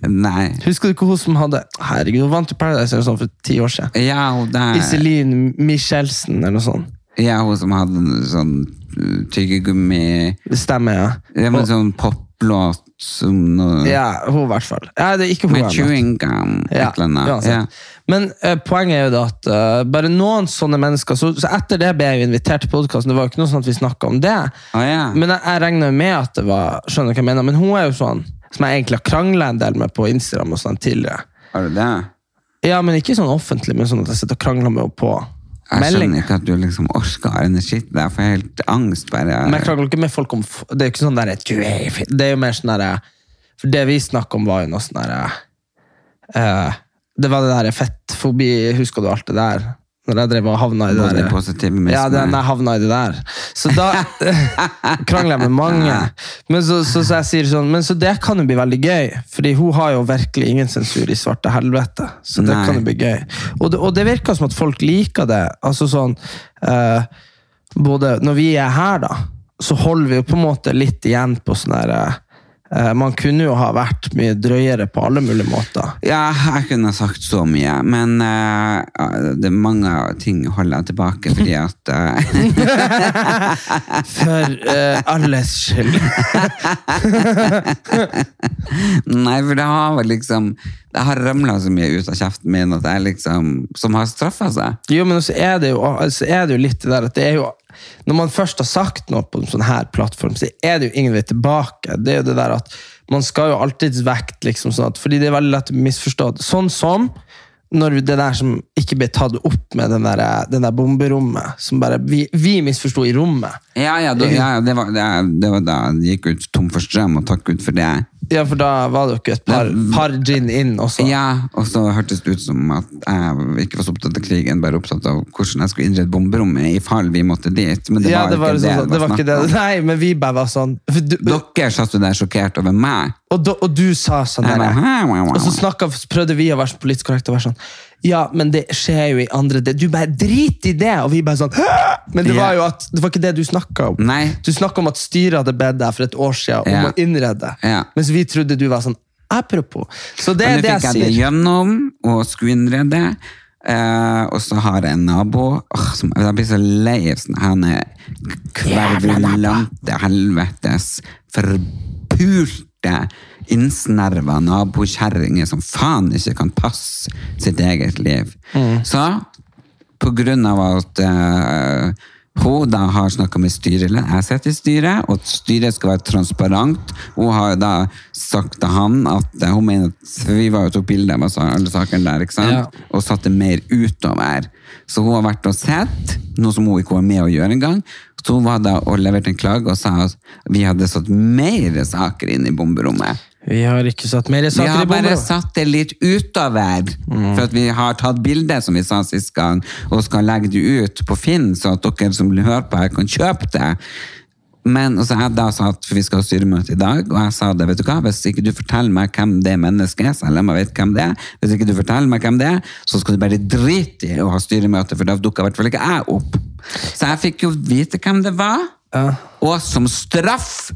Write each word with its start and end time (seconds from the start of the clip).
Nei. 0.09 0.49
Husker 0.65 0.89
du 0.89 0.95
ikke 0.95 1.07
hun 1.07 1.19
som 1.19 1.37
hadde 1.39 1.63
Herregud, 1.79 2.25
hun 2.25 2.33
vant 2.33 2.49
til 2.49 2.59
Paradise 2.59 2.95
eller 2.95 3.05
sånn 3.07 3.19
for 3.21 3.31
ti 3.45 3.59
år 3.63 3.71
siden. 3.71 3.93
Ja, 4.03 4.31
hun 4.35 4.51
der. 4.51 4.79
Iselin 4.79 5.53
Michelsen 5.57 6.41
eller 6.41 6.57
noe 6.57 6.65
sånt. 6.65 6.91
Ja, 7.21 7.41
hun 7.45 7.57
som 7.59 7.73
hadde 7.75 8.23
sånn 8.25 8.55
uh, 8.65 9.19
tyggegummi 9.33 10.33
Det 10.49 10.57
stemmer, 10.57 10.97
ja. 10.97 11.11
Det 11.35 11.51
var 11.53 11.61
en 11.61 11.69
sånn 11.69 11.91
poplåt 11.93 12.81
som 13.03 13.35
noe 13.57 13.83
Ja, 13.85 14.23
hun 14.25 14.47
i 14.47 14.49
hvert 14.49 14.65
fall. 14.65 14.87
Ja, 14.97 15.13
det 15.19 15.27
er 15.27 15.33
ikke 15.35 15.49
hun 15.51 15.59
Med 15.59 15.69
chewing 15.73 16.13
gum. 16.21 16.55
Ja, 16.71 16.87
et 16.89 16.97
eller 16.97 17.09
annet. 17.11 17.47
Ja. 17.47 17.61
Men 18.09 18.29
uh, 18.41 18.55
poenget 18.65 18.97
er 18.97 19.05
jo 19.07 19.13
da 19.13 19.23
at 19.29 19.49
uh, 19.51 19.79
bare 19.93 20.09
noen 20.11 20.49
sånne 20.49 20.79
mennesker 20.81 21.19
Så, 21.19 21.33
så 21.37 21.51
etter 21.53 21.81
det 21.81 21.93
ble 21.99 22.09
jeg 22.09 22.27
invitert 22.27 22.65
til 22.65 22.73
podkasten. 22.73 23.13
Det 23.13 23.19
var 23.19 23.27
jo 23.27 23.33
ikke 23.33 23.43
noe 23.43 23.51
sånn 23.51 23.63
at 23.63 23.69
vi 23.69 23.77
snakka 23.77 24.09
om 24.09 24.21
det. 24.23 24.39
Oh, 24.73 24.83
ja. 24.83 25.11
Men 25.13 25.35
jeg, 25.35 25.43
jeg 25.45 25.65
regner 25.67 25.93
jo 25.93 25.99
med 26.01 26.15
at 26.17 26.39
det 26.39 26.47
var 26.49 26.81
Skjønner 26.87 27.13
du 27.13 27.19
hva 27.19 27.21
jeg 27.21 27.29
mener? 27.29 27.47
Men 27.51 27.61
hun 27.61 27.75
er 27.77 27.91
jo 27.91 27.99
sånn 28.01 28.25
som 28.53 28.65
jeg 28.67 28.81
egentlig 28.81 28.99
har 28.99 29.05
krangla 29.07 29.51
en 29.51 29.61
del 29.61 29.77
med 29.79 29.93
på 29.97 30.07
Instagram 30.09 30.55
og 30.55 30.61
sånn 30.61 30.79
tidligere. 30.81 31.25
Har 31.53 31.67
du 31.67 31.77
det? 31.77 31.91
Ja, 32.63 32.79
men 32.85 32.97
ikke 32.97 33.15
sånn 33.17 33.31
offentlig, 33.31 33.75
men 33.75 33.89
sånn 33.89 34.03
at 34.05 34.13
jeg 34.13 34.21
sitter 34.21 34.37
og 34.37 34.43
krangler 34.45 34.71
med 34.71 34.85
henne 34.85 34.97
på 34.99 35.13
Jeg 35.73 35.95
skjønner 35.95 36.21
ikke 36.21 36.37
at 36.37 36.45
du 36.47 36.53
liksom 36.59 36.87
orker 36.95 37.33
all 37.39 37.57
shit 37.63 37.89
der, 37.89 37.95
det. 37.95 38.03
Jeg 38.03 38.13
har 38.15 38.35
helt 38.37 38.63
angst 38.71 39.11
bare. 39.11 39.41
Men 39.47 39.57
jeg 39.57 39.67
krangler 39.67 39.89
ikke 39.89 40.03
med 40.03 40.13
folk 40.13 40.35
om 40.37 40.43
Det 40.69 40.79
er 40.79 40.89
jo 40.89 40.93
ikke 40.93 41.05
sånn 41.05 41.19
der 41.19 41.33
du 41.33 41.55
er 41.59 41.89
fin. 41.91 42.09
Det 42.09 42.27
er 42.27 42.35
jo 42.35 42.39
mer 42.43 42.55
sånn 42.55 42.71
derre 42.75 42.91
For 43.59 43.73
det 43.73 43.83
vi 43.89 43.99
snakker 44.03 44.39
om, 44.39 44.47
var 44.47 44.63
jo 44.63 44.71
noe 44.71 44.83
sånn 44.83 44.99
derre 45.01 45.21
uh, 46.37 46.79
Det 47.19 47.31
var 47.31 47.45
det 47.45 47.55
der 47.57 47.75
fettfobi, 47.75 48.51
husker 48.77 49.03
du 49.03 49.09
alt 49.11 49.27
det 49.27 49.39
der? 49.39 49.67
Når 50.03 50.19
jeg 50.19 50.29
drev 50.33 50.47
og 50.51 50.57
havna 50.59 50.89
i 50.91 50.95
det 50.97 51.03
der 51.15 51.29
Ja, 51.93 52.01
den 52.11 52.33
jeg 52.35 52.43
havna 52.43 52.73
i 52.75 52.81
det 52.81 52.89
der. 52.91 53.19
Så 53.55 53.71
da 53.71 53.85
krangler 55.09 55.37
jeg 55.37 55.43
med 55.45 55.53
mange. 55.55 55.99
Men 56.51 56.65
så, 56.67 56.81
så, 56.83 57.05
så 57.07 57.21
jeg 57.21 57.29
sier 57.29 57.47
sånn 57.53 57.69
Men 57.71 57.85
så 57.87 57.95
det 57.95 58.17
kan 58.23 58.41
jo 58.41 58.43
bli 58.49 58.57
veldig 58.59 58.79
gøy, 58.83 59.07
Fordi 59.31 59.53
hun 59.55 59.71
har 59.77 59.93
jo 59.95 60.01
virkelig 60.09 60.49
ingen 60.51 60.71
sensur 60.71 61.07
i 61.07 61.15
svarte 61.15 61.53
helvete. 61.55 62.09
Så 62.19 62.43
det 62.43 62.51
Nei. 62.51 62.65
kan 62.67 62.81
jo 62.81 62.83
bli 62.89 62.97
gøy. 62.99 63.21
Og 63.61 63.71
det, 63.71 63.79
og 63.79 63.95
det 63.95 64.07
virker 64.09 64.35
som 64.35 64.49
at 64.49 64.57
folk 64.57 64.83
liker 64.83 65.29
det. 65.29 65.45
Altså 65.63 65.87
sånn 65.87 66.17
eh, 66.67 67.07
både 67.79 68.17
Når 68.27 68.37
vi 68.41 68.49
er 68.59 68.75
her, 68.75 68.99
da, 69.07 69.21
så 69.63 69.79
holder 69.79 70.11
vi 70.11 70.19
jo 70.19 70.27
på 70.27 70.35
en 70.35 70.47
måte 70.49 70.75
litt 70.75 71.07
igjen 71.07 71.37
på 71.39 71.55
sånn 71.55 71.77
der 71.77 71.95
eh, 71.95 72.19
Man 72.97 73.13
kunne 73.13 73.43
jo 73.45 73.53
ha 73.53 73.67
vært 73.75 74.15
mye 74.17 74.33
drøyere 74.33 74.87
på 74.89 75.03
alle 75.05 75.21
mulige 75.21 75.45
måter. 75.45 75.91
Ja, 76.01 76.33
jeg 76.33 76.65
kunne 76.71 76.89
sagt 76.95 77.21
så 77.21 77.45
mye, 77.45 77.83
men 77.85 78.17
uh, 78.17 78.81
det 79.37 79.45
er 79.49 79.53
mange 79.53 79.91
ting 80.23 80.47
holder 80.49 80.81
jeg 80.81 80.87
tilbake 80.89 81.35
fordi 81.37 81.53
at 81.59 81.89
uh... 81.93 82.17
For 84.13 84.57
uh, 84.65 85.01
alles 85.13 85.53
skyld. 85.67 85.93
Nei, 89.25 89.39
for 89.43 89.57
det 89.57 89.65
har 89.67 89.95
vel 89.97 90.07
liksom 90.13 90.53
Det 90.93 91.01
har 91.07 91.21
ramla 91.25 91.55
så 91.59 91.71
mye 91.73 91.99
ut 91.99 92.09
av 92.09 92.15
kjeften 92.17 92.51
min 92.53 92.75
at 92.75 92.85
jeg 92.87 93.05
liksom 93.07 93.67
Som 93.77 93.97
har 93.97 94.05
straffa 94.09 94.51
seg. 94.53 94.77
Jo, 94.93 95.05
men 95.09 95.21
så 95.25 95.33
er, 95.35 95.59
det 95.63 95.73
jo, 95.73 95.81
så 96.13 96.23
er 96.27 96.47
det 96.47 96.57
jo 96.57 96.63
litt 96.63 96.81
det 96.83 96.93
der 96.93 97.09
at 97.09 97.15
det 97.17 97.25
er 97.31 97.35
jo 97.41 97.49
Når 98.09 98.19
man 98.19 98.33
først 98.33 98.61
har 98.61 98.69
sagt 98.69 99.13
noe 99.13 99.25
på 99.27 99.41
en 99.41 99.49
sånn 99.49 99.65
her 99.65 99.87
plattform, 99.95 100.35
så 100.39 100.49
er 100.63 100.79
det 100.79 100.89
jo 100.89 100.99
ingen 100.99 101.15
vei 101.15 101.23
tilbake. 101.27 101.97
Det 101.99 102.13
er 102.13 102.21
jo 102.21 102.27
det 102.31 102.39
der 102.39 102.57
at 102.59 102.75
Man 103.11 103.21
skal 103.21 103.49
jo 103.51 103.57
alltids 103.59 103.99
vekt, 104.07 104.45
liksom, 104.47 104.71
sånn 104.71 104.93
at, 104.93 104.97
fordi 104.97 105.17
det 105.19 105.27
er 105.27 105.33
veldig 105.35 105.51
lett 105.51 105.71
å 105.73 105.75
misforstå. 105.75 106.29
Sånn 106.41 106.69
som 106.71 107.09
når 107.73 107.97
det 108.05 108.17
der 108.19 108.35
som 108.37 108.53
ikke 108.77 108.97
ble 109.01 109.09
tatt 109.11 109.35
opp 109.41 109.77
med 109.77 109.89
den 109.91 110.05
der, 110.05 110.21
den 110.51 110.65
der 110.65 110.73
bomberommet, 110.75 111.57
som 111.61 111.81
bare 111.81 111.97
vi, 112.05 112.23
vi 112.37 112.59
misforsto 112.65 113.05
i 113.07 113.13
rommet. 113.15 113.57
Ja, 113.75 113.97
ja, 114.03 114.13
da, 114.17 114.29
ja 114.29 114.49
ja, 114.55 114.61
det, 114.63 114.75
var, 114.77 114.91
det, 114.93 115.05
det 115.41 115.51
var 115.55 115.65
da 115.65 115.77
jeg 115.89 116.19
gikk 116.19 116.29
ut 116.29 116.47
tom 116.53 116.69
for 116.73 116.85
strøm, 116.85 117.17
og 117.19 117.25
takk 117.29 117.47
Gud 117.49 117.63
for 117.65 117.75
det. 117.75 117.89
Ja, 118.31 118.45
for 118.47 118.55
da 118.55 118.87
var 118.93 119.07
det 119.09 119.15
jo 119.17 119.19
ikke 119.21 119.33
et 119.35 119.43
par, 119.45 119.67
par 119.93 120.13
gin 120.25 120.47
inn 120.49 120.75
også. 120.79 121.03
Ja, 121.09 121.41
Og 121.59 121.65
så 121.67 121.81
hørtes 121.91 122.21
det 122.23 122.37
ut 122.37 122.41
som 122.43 122.71
at 122.71 122.87
jeg 122.93 123.65
ikke 123.65 123.79
var 123.81 123.87
så 123.87 123.91
opptatt 123.95 124.17
av 124.19 124.23
krigen, 124.23 124.61
bare 124.63 124.79
opptatt 124.79 125.05
av 125.09 125.19
hvordan 125.35 125.65
jeg 125.65 125.73
skulle 125.73 125.87
innrede 125.89 126.11
bomberommet 126.13 126.69
i 126.71 126.79
fall 126.83 127.09
vi 127.13 127.23
måtte 127.27 127.51
dit. 127.53 127.89
Men 127.91 128.03
det 128.05 128.13
Ja, 128.13 128.23
var 128.23 128.31
det 128.31 128.39
var, 128.39 128.55
ikke 128.55 128.63
sånn, 128.63 128.87
det 128.87 128.93
det 128.95 129.01
var 129.03 129.15
ikke 129.17 129.27
det. 129.31 129.37
Nei, 129.53 129.81
men 129.89 129.99
vi 129.99 130.13
bare 130.15 130.37
var 130.39 130.51
sånn 130.51 130.77
du, 130.87 131.17
Dere 131.19 131.71
satt 131.75 131.93
jo 131.97 131.99
der 132.03 132.13
sjokkert 132.17 132.57
over 132.63 132.71
meg. 132.71 133.13
og, 133.33 133.43
do, 133.43 133.57
og 133.61 133.73
du 133.75 133.93
sa 133.97 134.23
sånn 134.29 134.45
der. 134.45 134.69
Og 135.25 135.41
så 135.41 135.51
snakket, 135.57 136.05
prøvde 136.13 136.35
vi 136.37 136.51
å 136.53 136.57
være 136.59 136.73
så 136.75 136.79
politisk 136.79 137.09
korrekte 137.09 137.33
og 137.33 137.39
være 137.39 137.49
sånn 137.51 137.59
Ja, 138.03 138.25
men 138.35 138.51
det 138.51 138.65
skjer 138.75 139.13
jo 139.13 139.21
i 139.23 139.27
andre 139.31 139.61
del. 139.63 139.77
Du 139.79 139.87
bare 139.91 140.11
drit 140.11 140.65
i 140.67 140.73
det! 140.75 140.95
Og 141.05 141.13
vi 141.13 141.21
bare 141.23 141.39
sånn 141.39 141.53
«Hæ?» 141.55 141.67
Men 142.13 142.27
det 142.27 142.35
var 142.35 142.57
jo 142.57 142.65
at, 142.65 142.83
det 142.91 142.99
var 142.99 143.13
ikke 143.13 143.23
det 143.23 143.35
du 143.37 143.43
snakka 143.47 143.93
om. 143.93 144.01
Nei. 144.03 144.25
Du 144.43 144.51
snakka 144.53 144.83
om 144.83 144.89
at 144.91 144.99
styret 144.99 145.39
hadde 145.39 145.55
bedt 145.55 145.79
deg 145.79 145.95
for 145.95 146.05
et 146.05 146.17
år 146.19 146.35
siden 146.35 146.67
om 146.67 146.73
Ja. 146.73 146.89
å 146.89 146.93
innrede. 146.99 147.53
Ja. 147.63 147.85
Mens 147.95 148.11
vi 148.11 148.25
trodde 148.27 148.59
du 148.59 148.67
var 148.67 148.83
sånn 148.83 148.99
apropos. 149.31 149.87
Så 150.19 150.35
det 150.37 150.49
er 150.49 150.61
det 150.61 150.73
jeg 150.75 150.83
sier. 150.83 150.91
Men 150.91 150.91
nå 150.91 150.91
fikk 150.91 150.99
jeg 150.99 151.07
det 151.07 151.21
gjennom 151.21 151.71
og 152.11 152.25
skulle 152.27 152.57
innrede. 152.57 153.03
Uh, 153.63 154.27
og 154.35 154.41
så 154.43 154.59
har 154.59 154.83
jeg 154.83 154.97
en 154.97 155.05
nabo 155.07 155.43
oh, 155.63 155.83
som, 155.95 156.09
Jeg 156.19 156.35
blir 156.35 156.47
så 156.49 156.57
lei 156.59 157.13
av 157.13 157.21
Han 157.39 157.61
er 157.63 157.85
kvervulante 158.59 159.99
helvetes 160.01 160.97
forpulte 161.31 162.97
innsnerva 163.51 164.39
nabokjerringer 164.43 165.49
som 165.49 165.61
faen 165.63 166.11
ikke 166.15 166.37
kan 166.39 166.53
passe 166.55 167.11
sitt 167.41 167.59
eget 167.59 167.99
liv. 167.99 168.33
Så 168.87 169.03
på 170.03 170.11
grunn 170.15 170.45
av 170.49 170.59
at 170.65 171.03
uh, 171.03 172.09
hun 172.41 172.69
da 172.69 172.79
har 172.89 173.11
snakka 173.13 173.37
med 173.39 173.51
styret, 173.53 173.93
jeg 173.93 174.25
sitter 174.25 174.49
i 174.49 174.55
styret, 174.57 175.09
og 175.09 175.21
styret 175.27 175.75
skal 175.75 175.91
være 175.91 176.05
transparent. 176.07 176.93
Hun 177.13 177.29
har 177.29 177.53
da 177.61 177.73
sagt 178.09 178.57
til 178.61 178.73
han 178.73 179.03
at 179.09 179.43
eh, 179.43 179.53
hun 179.53 179.67
mener 179.67 179.91
at 179.91 180.15
Vi 180.25 180.47
var 180.49 180.65
jo 180.65 180.79
tok 180.79 180.87
bilder 180.89 181.21
av 181.21 181.37
alle 181.43 181.69
sakene 181.69 182.07
der, 182.07 182.25
ikke 182.25 182.37
sant? 182.39 182.55
Ja. 182.55 182.87
og 182.89 183.05
satte 183.05 183.29
mer 183.29 183.61
utover. 183.69 184.49
Så 184.89 185.05
hun 185.05 185.13
har 185.13 185.27
vært 185.27 185.45
og 185.45 185.55
sett, 185.55 186.17
noe 186.41 186.55
som 186.55 186.65
hun 186.65 186.81
ikke 186.81 186.97
var 186.97 187.05
med 187.05 187.21
å 187.21 187.29
gjøre 187.29 187.53
engang. 187.53 187.83
Så 188.23 188.39
hun 188.39 188.47
var 188.47 188.63
da 188.63 188.79
og 188.81 188.97
leverte 188.97 189.29
en 189.29 189.37
klage 189.37 189.69
og 189.69 189.77
sa 189.77 190.07
at 190.07 190.17
vi 190.49 190.65
hadde 190.65 190.89
satt 190.89 191.11
mer 191.11 191.77
saker 191.85 192.33
inn 192.33 192.47
i 192.49 192.55
bomberommet. 192.55 193.29
Vi 193.43 193.59
har 193.67 193.83
ikke 193.89 194.07
satt 194.07 194.29
mer 194.31 194.45
Vi 194.47 194.65
har 194.67 194.85
bare 194.87 195.03
bomber. 195.03 195.19
satt 195.19 195.53
det 195.57 195.65
litt 195.67 195.93
utover, 195.99 196.87
for 197.09 197.43
at 197.43 197.53
vi 197.53 197.67
har 197.67 197.93
tatt 197.99 198.21
bilder, 198.23 198.61
som 198.63 198.75
vi 198.77 198.83
sa 198.87 199.01
sist 199.03 199.33
gang, 199.35 199.63
og 199.91 200.03
skal 200.05 200.23
legge 200.23 200.51
det 200.53 200.63
ut 200.63 201.05
på 201.05 201.17
Finn, 201.19 201.51
så 201.55 201.75
at 201.75 201.83
dere 201.83 202.13
som 202.15 202.31
hører 202.31 202.67
på 202.71 202.79
her, 202.79 202.91
kan 202.93 203.09
kjøpe 203.09 203.49
det. 203.51 203.75
Men 204.63 204.95
og 204.95 205.03
så 205.03 205.17
jeg 205.19 205.35
da 205.35 205.49
sa 205.51 205.73
at 205.73 205.83
for 205.83 205.97
vi 205.97 206.01
skal 206.05 206.21
ha 206.21 206.23
styremøte 206.23 206.71
i 206.71 206.79
dag, 206.79 207.03
og 207.11 207.17
jeg 207.19 207.33
sa 207.35 207.49
det, 207.51 207.67
vet 207.67 207.81
du 207.81 207.83
hva, 207.83 207.97
hvis 208.05 208.21
ikke 208.29 208.45
du 208.45 208.53
forteller 208.55 208.95
meg 208.95 209.11
hvem 209.11 209.41
det 209.43 209.57
mennesket 209.59 210.07
er, 210.07 210.13
selv 210.15 210.39
om 210.39 210.53
jeg 210.53 210.61
vet 210.61 210.77
hvem 210.79 210.93
det 210.95 211.03
er, 211.03 211.25
hvis 211.41 211.55
ikke 211.57 211.67
du 211.67 211.73
forteller 211.75 212.07
meg 212.13 212.23
hvem 212.23 212.37
det 212.39 212.47
er, 212.47 212.61
så 212.87 213.01
skal 213.01 213.17
du 213.17 213.19
bare 213.25 213.41
drite 213.41 214.07
i 214.07 214.21
å 214.23 214.29
ha 214.31 214.39
styremøte, 214.39 214.95
for 214.95 215.09
da 215.09 215.17
dukker 215.19 215.43
i 215.43 215.49
hvert 215.49 215.59
fall 215.59 215.67
ikke 215.67 215.83
jeg 215.83 216.07
opp. 216.15 216.39
Så 216.95 217.11
jeg 217.11 217.21
fikk 217.25 217.43
jo 217.43 217.51
vite 217.51 217.99
hvem 217.99 218.23
det 218.23 218.33
var, 218.39 218.63
og 219.43 219.59
som 219.59 219.89
straff 219.89 220.71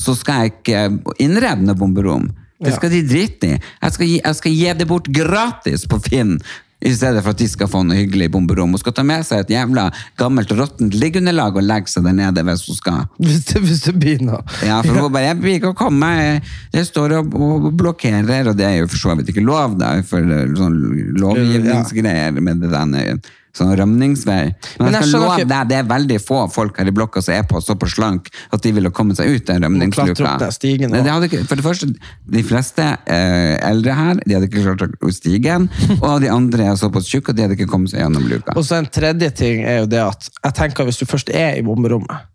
så 0.00 0.16
skal 0.16 0.44
jeg 0.44 0.54
ikke 0.54 1.14
innrevne 1.20 1.76
bomberom. 1.76 2.30
Det 2.60 2.74
skal 2.76 2.92
de 2.92 3.04
drite 3.08 3.54
i. 3.54 3.54
Jeg 3.56 3.94
skal, 3.94 4.08
gi, 4.08 4.18
jeg 4.20 4.36
skal 4.36 4.58
gi 4.58 4.74
det 4.76 4.88
bort 4.88 5.08
gratis 5.16 5.86
på 5.88 6.00
Finn, 6.04 6.34
i 6.80 6.92
stedet 6.96 7.20
for 7.20 7.34
at 7.34 7.40
de 7.40 7.46
skal 7.48 7.68
få 7.68 7.82
noe 7.84 7.98
hyggelig 7.98 8.30
bomberom. 8.32 8.72
Hun 8.72 8.80
skal 8.80 8.94
ta 8.96 9.04
med 9.04 9.24
seg 9.28 9.42
et 9.42 9.52
jævla 9.52 9.86
gammelt 10.20 10.52
råttent 10.56 10.96
liggeunderlag 10.96 11.58
og 11.60 11.66
legge 11.66 11.92
seg 11.92 12.06
der 12.08 12.16
nede 12.16 12.44
hvis 12.46 12.66
hun 12.68 12.78
skal. 12.78 13.02
Hvis 13.20 13.42
det, 13.50 13.60
hvis 13.66 13.82
det 13.84 13.94
begynner. 14.00 14.44
Ja, 14.64 14.80
for 14.84 14.96
hun 14.96 15.12
bare, 15.16 15.26
jeg 15.28 15.40
vil 15.42 15.58
ikke 15.58 15.74
komme, 15.76 16.12
jeg 16.72 16.88
står 16.88 17.18
og, 17.18 17.36
og 17.36 17.68
blokkerer, 17.80 18.48
og 18.52 18.56
det 18.56 18.68
er 18.68 18.78
jo 18.80 18.88
for 18.92 19.02
så 19.02 19.18
vidt 19.18 19.32
ikke 19.32 19.44
lov 19.44 19.76
da, 19.80 19.98
for 20.08 20.24
sånn 20.56 20.80
lovgivningsgreier 21.20 22.40
med 22.40 22.64
det 22.64 22.72
der, 22.72 23.20
sånn 23.56 23.72
rømningsvei. 23.78 24.42
Men, 24.78 24.84
Men 24.84 24.96
jeg 24.96 25.00
jeg 25.00 25.10
skal 25.10 25.24
love 25.24 25.46
deg, 25.52 25.70
det 25.70 25.78
er 25.80 25.88
veldig 25.90 26.18
få 26.22 26.40
folk 26.52 26.78
her 26.80 26.90
i 26.90 26.94
blokka 26.94 27.22
som 27.24 27.36
er 27.36 27.46
på 27.50 27.60
såpass 27.64 27.96
slank 27.96 28.30
at 28.54 28.62
de 28.64 28.72
ville 28.76 28.92
komme 28.94 29.16
seg 29.18 29.34
ut 29.34 29.46
den 29.48 29.64
rømningsluka. 29.64 30.38
for 31.48 31.60
det 31.60 31.66
første, 31.66 31.90
de 32.36 32.44
fleste 32.46 32.86
eh, 33.06 33.56
eldre 33.70 33.96
her, 33.98 34.22
de 34.24 34.36
hadde 34.36 34.50
ikke 34.50 34.64
klart 34.66 34.86
å 35.02 35.14
stigen, 35.14 35.68
og 36.06 36.20
de 36.24 36.30
andre 36.32 36.70
er 36.70 36.80
såpass 36.80 37.08
tjukke 37.10 37.34
at 37.34 37.38
de 37.38 37.46
hadde 37.46 37.58
ikke 37.58 37.70
kommet 37.70 37.92
seg 37.92 38.04
gjennom 38.04 38.26
luka. 38.30 38.56
Og 38.56 38.66
så 38.66 38.80
en 38.80 38.90
tredje 38.90 39.32
ting 39.42 39.64
er 39.64 39.82
jo 39.82 39.90
det 39.90 40.02
at 40.04 40.30
jeg 40.30 40.58
tenker 40.62 40.88
hvis 40.88 41.00
du 41.02 41.06
først 41.10 41.32
er 41.34 41.58
i 41.58 41.64
bomberommet, 41.66 42.28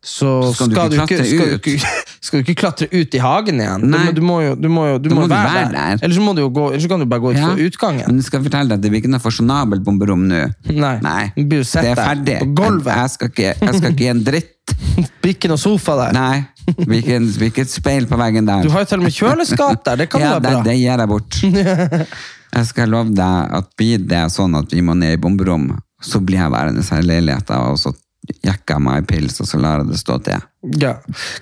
så 0.00 0.52
Skal 0.54 0.70
skal, 0.70 0.90
du 0.90 0.96
du 0.96 1.02
ikke 1.02 1.02
ikke, 1.02 1.06
klatre 1.06 1.24
skal, 1.28 1.48
du 1.50 1.54
ut? 1.54 1.88
skal 2.24 2.40
du 2.40 2.44
ikke 2.46 2.54
klatre 2.62 2.86
ut 2.88 3.14
i 3.14 3.20
hagen 3.20 3.58
igjen. 3.60 3.82
Du, 3.84 3.90
Nei. 3.92 4.12
du 4.16 4.20
må 4.24 4.38
jo, 4.40 4.54
du 4.56 4.68
må 4.72 4.86
jo 4.88 5.00
du 5.02 5.10
må 5.12 5.18
må 5.22 5.26
være, 5.28 5.50
være 5.52 5.66
der. 5.66 5.74
der. 5.74 6.04
Ellers 6.06 6.16
så 6.16 6.24
må 6.24 6.32
du 6.38 6.42
gå, 6.48 6.64
eller 6.70 6.80
så 6.84 6.88
kan 6.92 7.02
du 7.04 7.08
bare 7.10 7.20
gå 7.20 7.32
ut 7.34 7.40
Ja. 7.40 7.50
for 7.50 7.64
utgangen. 7.66 8.06
Men 8.08 8.22
jeg 8.22 8.28
skal 8.30 8.44
fortelle 8.46 8.70
deg 8.70 8.78
at 8.78 8.84
det 8.86 8.92
blir 8.94 9.02
ikke 9.04 9.12
noe 9.12 9.20
fasjonabelt 9.24 9.84
bomberom 9.84 10.24
nå. 10.30 10.40
Nei. 10.72 10.94
Nei. 11.04 11.32
det 11.36 11.60
er 11.84 12.00
ferdig. 12.00 12.38
på 12.40 12.48
gulvet. 12.62 12.96
Jeg 12.96 13.12
skal 13.16 13.32
ikke, 13.34 13.52
jeg 13.60 13.76
skal 13.76 13.92
ikke 13.92 14.04
gi 14.06 14.10
en 14.14 14.24
dritt. 14.24 14.56
Blir 15.20 15.34
ikke 15.34 15.50
noe 15.50 15.60
sofa 15.60 15.96
der. 15.98 16.12
Nei, 16.14 16.44
det 16.66 16.86
blir 16.86 17.00
ikke, 17.02 17.20
ikke 17.48 17.64
et 17.66 17.72
speil 17.72 18.06
på 18.08 18.16
veggen 18.20 18.46
der. 18.48 18.62
Du 18.64 18.70
har 18.72 18.84
jo 18.84 18.88
til 18.92 19.00
og 19.00 19.06
med 19.08 19.16
kjøleskap 19.16 19.84
der, 19.84 20.00
det 20.04 20.08
kan 20.12 20.22
ja, 20.22 20.36
være 20.36 20.44
bra. 20.44 20.52
det, 20.62 20.70
det 20.70 20.76
gir 20.78 21.02
jeg 21.02 21.10
bort. 21.10 21.40
Jeg 22.50 22.66
skal 22.66 22.90
love 22.90 23.12
deg 23.14 23.52
at 23.60 23.68
blir 23.78 24.00
det 24.10 24.24
sånn 24.34 24.56
at 24.58 24.72
vi 24.74 24.82
må 24.82 24.96
ned 24.98 25.14
i 25.14 25.20
bomberom, 25.22 25.68
så 26.02 26.18
blir 26.18 26.40
jeg 26.40 26.50
værende 26.50 26.82
her 26.82 27.04
i 27.04 27.06
leiligheten, 27.06 27.76
jeg 28.28 28.80
meg 28.84 29.00
en 29.00 29.06
pils, 29.08 29.38
og 29.40 29.48
så 29.48 29.58
lar 29.60 29.80
jeg 29.80 29.90
det 29.90 29.98
stå 30.00 30.18
til. 30.26 30.42
Ja. 30.80 30.92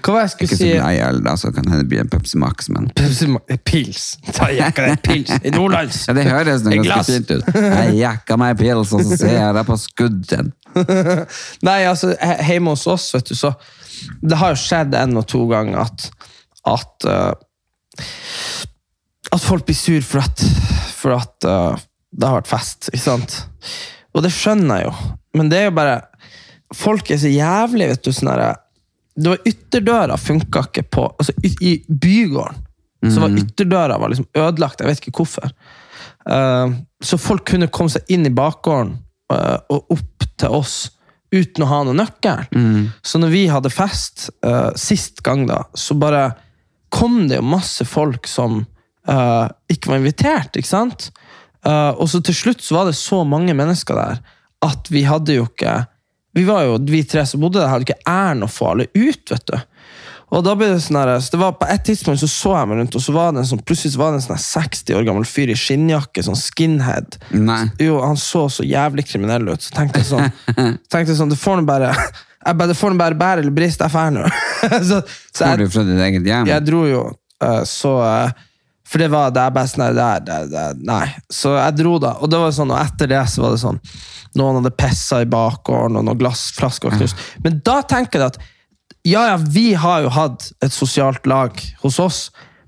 Hva 0.04 0.12
var 0.14 0.22
jeg 0.24 0.30
skulle 0.32 0.46
Ikke 0.48 0.58
så 0.58 0.62
si? 0.62 0.70
glad 0.76 0.94
i 0.94 1.00
øl, 1.08 1.18
da, 1.26 1.34
så 1.40 1.50
kan 1.54 1.66
det 1.72 1.88
bli 1.90 1.98
en 2.00 2.10
Pepsi 2.12 2.38
Max, 2.38 2.68
men 2.72 2.86
Pepsi 2.96 3.26
Ma- 3.32 3.42
Pils. 3.66 4.04
Ta 4.36 4.48
jekka 4.54 4.86
deg 4.86 5.02
pils 5.02 5.32
i 5.42 5.52
Nordlands. 5.54 6.04
ja, 6.08 6.14
det 6.16 6.24
høres 6.28 6.62
noe 6.64 6.78
ganske 6.86 7.18
fint 7.18 7.32
ut. 7.34 7.50
Jeg 7.58 7.98
jekker 7.98 8.40
meg 8.40 8.60
pils, 8.60 8.94
og 8.94 9.02
så 9.04 9.18
ser 9.18 9.34
jeg 9.34 9.56
deg 9.58 9.68
på 9.68 9.78
skudden. 9.82 10.52
Nei, 11.68 11.78
altså, 11.90 12.14
hjemme 12.46 12.76
hos 12.76 12.86
oss, 12.90 13.10
vet 13.16 13.32
du, 13.32 13.34
så 13.38 13.54
Det 14.22 14.38
har 14.38 14.54
jo 14.54 14.60
skjedd 14.62 14.94
en 14.94 15.18
og 15.18 15.26
to 15.26 15.42
ganger 15.50 15.82
at 15.82 16.10
at, 16.68 17.06
uh, 17.08 17.32
at 19.32 19.40
folk 19.40 19.64
blir 19.66 19.76
sur 19.78 20.02
for 20.04 20.20
at, 20.20 20.42
for 20.98 21.14
at 21.16 21.46
uh, 21.48 21.78
det 22.12 22.28
har 22.28 22.38
vært 22.40 22.50
fest, 22.50 22.90
ikke 22.92 23.04
sant? 23.04 23.36
Og 24.16 24.24
det 24.24 24.32
skjønner 24.34 24.82
jeg 24.82 24.88
jo, 24.90 24.92
men 25.38 25.50
det 25.52 25.60
er 25.62 25.68
jo 25.70 25.76
bare 25.78 25.96
Folk 26.76 27.10
er 27.10 27.20
så 27.20 27.30
jævlig, 27.32 27.88
vet 27.92 28.04
du, 28.04 28.12
sånn 28.12 28.32
Det 29.16 29.30
var 29.32 29.46
ytterdøra 29.48 30.16
funka 30.20 30.66
ikke 30.68 30.84
på 30.92 31.06
altså, 31.08 31.32
I 31.42 31.78
bygården. 31.88 32.64
Så 33.06 33.22
var 33.22 33.36
ytterdøra 33.38 33.98
var 33.98 34.10
liksom 34.10 34.26
ødelagt. 34.34 34.80
Jeg 34.82 34.90
vet 34.90 35.00
ikke 35.02 35.22
hvorfor. 35.22 35.52
Uh, 36.28 36.74
så 37.00 37.18
folk 37.20 37.46
kunne 37.48 37.70
komme 37.72 37.92
seg 37.92 38.10
inn 38.12 38.26
i 38.26 38.34
bakgården 38.34 38.96
uh, 39.32 39.58
og 39.70 39.94
opp 39.94 40.26
til 40.38 40.56
oss 40.58 40.76
uten 41.32 41.64
å 41.64 41.68
ha 41.70 41.78
noen 41.84 42.00
nøkkel. 42.00 42.46
Så 43.04 43.20
når 43.20 43.32
vi 43.32 43.44
hadde 43.52 43.72
fest 43.72 44.28
uh, 44.46 44.72
sist 44.76 45.22
gang, 45.26 45.46
da, 45.48 45.62
så 45.76 45.96
bare 45.98 46.32
kom 46.92 47.26
det 47.28 47.38
jo 47.38 47.46
masse 47.46 47.84
folk 47.88 48.28
som 48.28 48.64
ikke 49.08 49.88
var 49.88 50.02
invitert, 50.02 50.56
ikke 50.58 50.68
sant? 50.68 51.06
Og 51.64 52.02
så 52.12 52.18
til 52.20 52.34
slutt 52.36 52.60
så 52.60 52.74
var 52.76 52.88
det 52.90 52.96
så 52.98 53.22
mange 53.24 53.54
mennesker 53.56 53.96
der 53.96 54.18
at 54.66 54.90
vi 54.92 55.00
hadde 55.08 55.38
jo 55.38 55.46
ikke 55.46 55.78
Vi 56.39 56.45
var 56.47 56.68
jo, 56.68 56.78
vi 56.86 57.03
tre 57.09 57.24
som 57.26 57.43
bodde 57.43 57.59
der, 57.59 57.70
hadde 57.72 57.89
ikke 57.89 58.03
æren 58.07 58.47
å 58.47 58.51
få 58.51 58.72
alle 58.72 58.86
ut, 58.95 59.24
vet 59.32 59.51
du. 59.51 59.59
Og 60.28 60.43
da 60.45 60.53
ble 60.59 60.66
det 60.74 60.80
sånn 60.84 60.99
her, 61.01 61.14
så 61.24 61.32
det 61.32 61.39
var 61.41 61.55
På 61.57 61.66
et 61.72 61.84
tidspunkt 61.89 62.20
så 62.20 62.28
så 62.28 62.51
jeg 62.53 62.68
meg 62.68 62.82
rundt, 62.82 62.97
og 62.99 63.01
så 63.01 63.14
var 63.16 63.32
det 63.32 63.43
en 63.43 63.49
sånn, 63.49 63.62
plutselig 63.64 63.95
så 63.95 64.01
var 64.03 64.12
det 64.12 64.20
en 64.20 64.26
sånn 64.26 64.43
60 64.45 64.99
år 64.99 65.07
gammel 65.09 65.24
fyr 65.28 65.53
i 65.53 65.57
skinnjakke, 65.57 66.24
sånn 66.26 66.36
skinhead. 66.36 67.16
Nei. 67.32 67.62
Jo, 67.80 67.97
han 68.05 68.20
så 68.20 68.45
så 68.53 68.66
jævlig 68.66 69.07
kriminell 69.09 69.49
ut. 69.49 69.64
Så 69.64 69.72
tenkte 69.76 70.03
jeg 70.03 70.11
sånn, 70.11 70.28
tenkte 70.93 71.14
jeg 71.14 71.20
sånn 71.22 71.32
det 71.32 71.41
får 71.41 71.62
nå 71.62 71.68
bare 71.68 71.95
jeg 71.95 72.55
bare, 72.55 72.68
Det 72.70 72.76
får 72.78 72.99
bare 73.01 73.18
bære 73.18 73.43
eller 73.43 73.57
briste, 73.57 73.89
jeg 73.89 73.95
drar 73.97 74.12
nå. 74.14 74.28
så, 74.91 75.01
så 75.32 75.49
Får 75.49 75.59
du 75.59 75.64
jeg, 75.64 75.72
fra 75.74 75.86
ditt 75.89 76.05
eget 76.11 76.28
hjem? 76.28 76.53
jeg 76.53 76.66
dro 76.68 76.84
jo, 76.89 77.03
eh, 77.45 77.62
så 77.68 77.95
eh, 78.05 78.45
For 78.89 79.03
det 79.03 79.11
var 79.12 79.32
det 79.34 79.45
er 79.45 79.55
best 79.55 79.78
Nei. 79.80 79.91
det 79.97 80.11
det 80.26 80.39
det 80.53 80.66
Nei. 80.89 81.05
Så 81.32 81.55
jeg 81.59 81.78
dro, 81.80 81.97
da. 82.03 82.14
Og 82.22 82.30
det 82.32 82.41
var 82.41 82.55
sånn, 82.57 82.72
og 82.72 82.80
etter 82.80 83.11
det 83.11 83.24
så 83.28 83.45
var 83.45 83.55
det 83.55 83.62
sånn 83.64 83.80
Noen 84.39 84.61
hadde 84.61 84.74
pissa 84.76 85.22
i 85.24 85.28
bakgården, 85.28 85.97
og 85.99 86.05
noen 86.05 86.18
glassflasker 86.20 86.91
var 86.91 87.01
knust. 87.01 87.20
Men 87.45 87.62
da 87.64 87.80
tenker 87.89 88.20
jeg 88.20 88.34
at 88.34 88.36
ja, 89.09 89.22
ja, 89.30 89.39
vi 89.41 89.72
har 89.78 90.03
jo 90.05 90.11
hatt 90.12 90.51
et 90.64 90.74
sosialt 90.74 91.24
lag 91.26 91.57
hos 91.80 91.97
oss, 92.03 92.18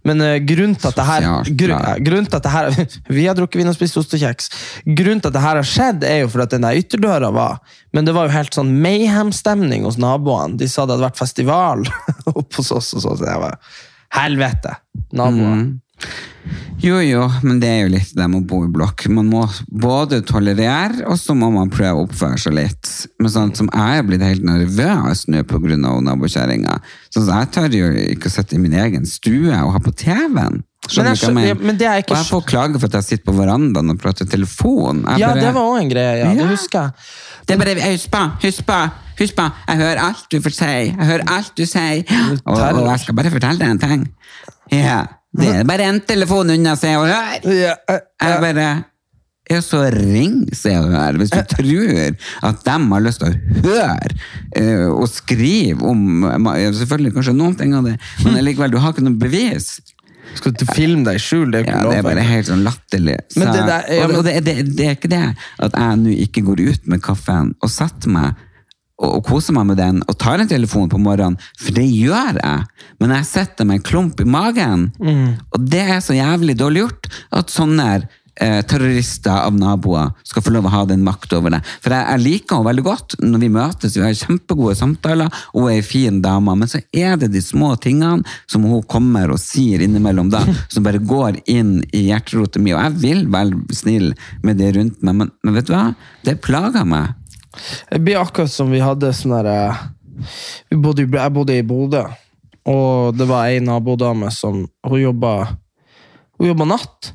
men 0.09 0.23
eh, 0.25 0.39
grunnen 0.49 0.79
til 0.79 0.89
at 0.89 0.97
det 0.97 1.05
her, 1.05 1.27
Sosialt 1.27 1.59
grunn, 1.61 2.05
grunnen 2.07 2.29
til 2.31 2.39
at 2.39 2.47
det 2.47 2.53
her 2.55 2.71
Vi 3.19 3.27
har 3.29 3.37
drukket 3.37 3.61
vin 3.61 3.69
og 3.69 3.77
spist 3.77 3.99
ost 4.01 4.15
og 4.17 4.23
kjeks. 4.23 4.49
Grunnen 4.87 5.21
til 5.21 5.29
at 5.29 5.37
det 5.37 5.45
her 5.45 5.61
har 5.61 5.69
skjedd, 5.69 6.07
er 6.09 6.23
jo 6.23 6.31
fordi 6.33 6.47
at 6.47 6.55
den 6.55 6.65
der 6.65 6.81
ytterdøra 6.81 7.31
var 7.37 7.61
Men 7.93 8.09
det 8.09 8.17
var 8.17 8.29
jo 8.29 8.35
helt 8.39 8.57
sånn 8.57 8.73
mayhem-stemning 8.81 9.85
hos 9.85 10.01
naboene. 10.01 10.57
De 10.61 10.71
sa 10.71 10.87
det 10.87 10.97
hadde 10.97 11.11
vært 11.11 11.21
festival 11.21 11.85
oppe 12.33 12.63
hos 12.63 12.73
oss, 12.73 12.95
og 12.97 13.05
så, 13.05 13.15
så 13.21 13.29
jeg 13.29 13.45
var 13.45 13.61
Helvete! 14.17 14.75
Naboer. 15.15 15.69
Jo, 16.81 16.97
jo, 17.05 17.27
men 17.45 17.59
det 17.61 17.69
er 17.69 17.81
jo 17.83 17.91
litt 17.93 18.13
det 18.17 18.27
med 18.33 18.41
å 18.41 18.47
bo 18.49 18.63
i 18.65 18.71
blokk. 18.73 19.05
Man 19.13 19.29
må 19.29 19.43
både 19.69 20.23
tolerere, 20.25 21.03
og 21.05 21.19
så 21.21 21.35
må 21.37 21.51
man 21.53 21.69
prøve 21.73 21.93
å 21.99 22.07
oppføre 22.07 22.39
seg 22.41 22.57
litt. 22.57 22.89
Men 23.21 23.33
sånn 23.35 23.53
som 23.59 23.69
jeg 23.69 24.01
er 24.01 24.07
blitt 24.09 24.25
helt 24.25 24.47
nervøs 24.49 25.27
nå 25.29 25.43
av 25.45 26.01
nabokjerringa. 26.07 26.79
Sånn 27.13 27.27
så 27.27 27.43
jeg 27.43 27.53
tør 27.53 27.77
jo 27.77 27.91
ikke 28.15 28.31
å 28.31 28.33
sitte 28.33 28.57
i 28.57 28.63
min 28.63 28.79
egen 28.81 29.05
stue 29.09 29.53
og 29.61 29.75
ha 29.77 29.83
på 29.85 29.93
TV-en. 29.93 30.63
Skjønner 30.89 31.13
du 31.13 31.21
hva 31.21 31.29
jeg 31.29 31.29
ja, 31.29 31.37
mener? 31.37 31.67
men 31.69 31.77
det 31.77 31.87
er 31.91 32.01
ikke 32.01 32.15
Og 32.15 32.19
jeg 32.23 32.29
får 32.31 32.45
klage 32.49 32.81
for 32.81 32.89
at 32.89 32.97
jeg 32.97 33.09
sitter 33.11 33.27
på 33.29 33.37
verandaen 33.37 33.93
og 33.93 34.01
prater 34.01 34.25
telefon. 34.25 35.05
Jeg 35.05 35.21
Ja, 35.21 35.29
bare- 35.35 35.45
det 35.45 35.55
var 35.55 35.69
òg 35.69 35.83
en 35.83 35.93
greie. 35.93 36.17
Ja, 36.17 36.33
Ja. 36.33 36.35
Det 36.41 36.49
husker 36.57 36.81
jeg. 36.81 36.93
det 37.47 37.55
er 37.55 37.59
bare, 37.61 37.93
husk 37.93 38.11
på, 38.11 38.25
husk 38.41 38.67
på, 38.67 38.81
husk 39.21 39.37
på, 39.37 39.53
jeg 39.69 39.77
hører 39.77 40.01
alt 40.09 40.25
du 40.31 40.41
får 40.41 40.53
si, 40.57 40.65
jeg 40.65 41.07
hører 41.13 41.25
alt 41.29 41.53
du 41.57 41.67
sier, 41.67 42.05
og, 42.47 42.57
og 42.57 42.87
jeg 42.89 43.01
skal 43.01 43.15
bare 43.15 43.31
fortelle 43.31 43.59
deg 43.59 43.69
en 43.69 43.79
ting. 43.79 44.09
Ja, 44.73 45.05
det 45.39 45.49
er 45.61 45.65
bare 45.69 45.85
en 45.91 46.01
telefon 46.01 46.51
unna 46.51 46.73
se 46.77 46.95
og 46.99 47.07
hør. 47.07 47.37
Eh, 47.47 48.01
Jeg 48.21 48.41
bare, 48.43 48.69
ja, 49.51 49.61
så 49.63 49.85
ring 49.95 50.43
se 50.55 50.73
og 50.79 50.91
hør, 50.95 51.19
hvis 51.21 51.31
du 51.31 51.39
tror 51.55 52.17
at 52.51 52.65
de 52.67 52.75
har 52.93 53.01
lyst 53.05 53.23
til 53.23 53.31
å 53.31 53.63
høre 53.69 54.11
eh, 54.57 54.85
og 54.91 55.07
skrive 55.11 55.83
om, 55.91 56.27
selvfølgelig 56.79 57.15
kanskje 57.17 57.35
noen 57.39 57.57
ting 57.59 57.75
av 57.79 57.87
det, 57.87 57.97
men 58.25 58.41
likevel, 58.47 58.71
du 58.75 58.79
har 58.83 58.93
ikke 58.95 59.07
noe 59.07 59.19
bevis. 59.23 59.81
Skal 60.39 60.53
du 60.55 60.63
filme 60.75 61.03
deg 61.09 61.17
i 61.19 61.23
skjul? 61.23 61.49
Det 61.51 61.61
er 61.61 61.65
jo 61.65 61.71
Ja, 61.73 61.81
lov. 61.83 61.91
det 61.91 61.99
er 61.99 62.07
bare 62.07 62.27
helt 62.29 62.47
sånn 62.47 62.61
latterlig. 62.63 63.17
Så, 63.35 63.41
det 63.51 63.65
der- 63.67 63.89
ja, 63.97 64.07
men- 64.07 64.17
og 64.21 64.25
det, 64.29 64.35
det, 64.47 64.55
det 64.79 64.87
er 64.87 64.95
ikke 64.95 65.11
det 65.11 65.25
at 65.67 65.73
jeg 65.75 65.97
nå 66.05 66.13
ikke 66.27 66.45
går 66.47 66.61
ut 66.71 66.87
med 66.87 67.03
kaffen 67.03 67.55
og 67.61 67.71
setter 67.71 68.09
meg 68.15 68.35
og, 69.01 69.09
og 69.17 69.25
koser 69.31 69.57
meg 69.57 69.67
med 69.73 69.81
den 69.81 70.03
og 70.07 70.19
tar 70.21 70.39
en 70.45 70.51
telefon 70.51 70.91
på 70.93 71.01
morgenen, 71.01 71.41
for 71.59 71.73
det 71.77 71.89
gjør 71.89 72.39
jeg. 72.41 72.65
Men 73.01 73.17
jeg 73.17 73.29
setter 73.33 73.65
meg 73.69 73.81
en 73.81 73.89
klump 73.91 74.21
i 74.21 74.29
magen, 74.29 74.91
Mm. 75.01 75.37
og 75.57 75.69
det 75.73 75.81
er 75.97 76.01
så 76.05 76.15
jævlig 76.17 76.57
dårlig 76.61 76.83
gjort 76.85 77.07
at 77.41 77.51
sånne 77.53 77.87
eh, 78.41 78.61
terrorister 78.65 79.35
av 79.47 79.53
naboer 79.57 80.13
skal 80.25 80.45
få 80.45 80.53
lov 80.55 80.65
å 80.69 80.73
ha 80.73 80.83
den 80.89 81.03
makt 81.05 81.33
over 81.37 81.53
det. 81.53 81.59
For 81.85 81.93
jeg, 81.93 82.07
jeg 82.09 82.23
liker 82.25 82.57
henne 82.57 82.69
veldig 82.71 82.85
godt 82.87 83.17
når 83.21 83.43
vi 83.43 83.51
møtes, 83.53 83.97
vi 83.99 84.05
har 84.05 84.17
kjempegode 84.17 84.77
samtaler, 84.79 85.29
og 85.53 85.65
hun 85.67 85.71
er 85.73 85.79
ei 85.81 85.85
fin 85.85 86.21
dame, 86.25 86.55
men 86.57 86.71
så 86.71 86.81
er 86.97 87.19
det 87.21 87.31
de 87.35 87.43
små 87.45 87.75
tingene 87.83 88.25
som 88.49 88.65
hun 88.65 88.81
kommer 88.89 89.33
og 89.35 89.41
sier 89.43 89.85
innimellom 89.85 90.31
da, 90.33 90.41
som 90.73 90.87
bare 90.87 91.03
går 91.03 91.43
inn 91.53 91.79
i 91.93 92.07
hjerterotet 92.09 92.63
mitt. 92.65 92.77
og 92.79 92.85
jeg 92.87 93.01
vil 93.05 93.25
være 93.33 93.61
snill 93.77 94.13
med 94.47 94.61
det 94.63 94.75
rundt 94.79 95.03
meg, 95.05 95.21
men, 95.21 95.33
men 95.45 95.59
vet 95.61 95.69
du 95.69 95.75
hva? 95.77 95.87
Det 96.25 96.39
plager 96.45 96.85
meg. 96.89 97.17
Det 97.91 98.01
blir 98.05 98.21
akkurat 98.21 98.51
som 98.53 98.71
vi 98.71 98.83
hadde 98.83 99.13
sånn 99.17 99.35
derre 99.35 99.57
bodde, 100.71 101.07
Jeg 101.09 101.33
bodde 101.33 101.57
i 101.57 101.65
Bodø, 101.67 102.05
og 102.69 103.17
det 103.17 103.27
var 103.29 103.49
ei 103.49 103.61
nabodame 103.65 104.31
som 104.35 104.67
Hun 104.87 105.01
jobba 105.01 105.33
Hun 106.39 106.51
jobba 106.53 106.69
natt, 106.77 107.13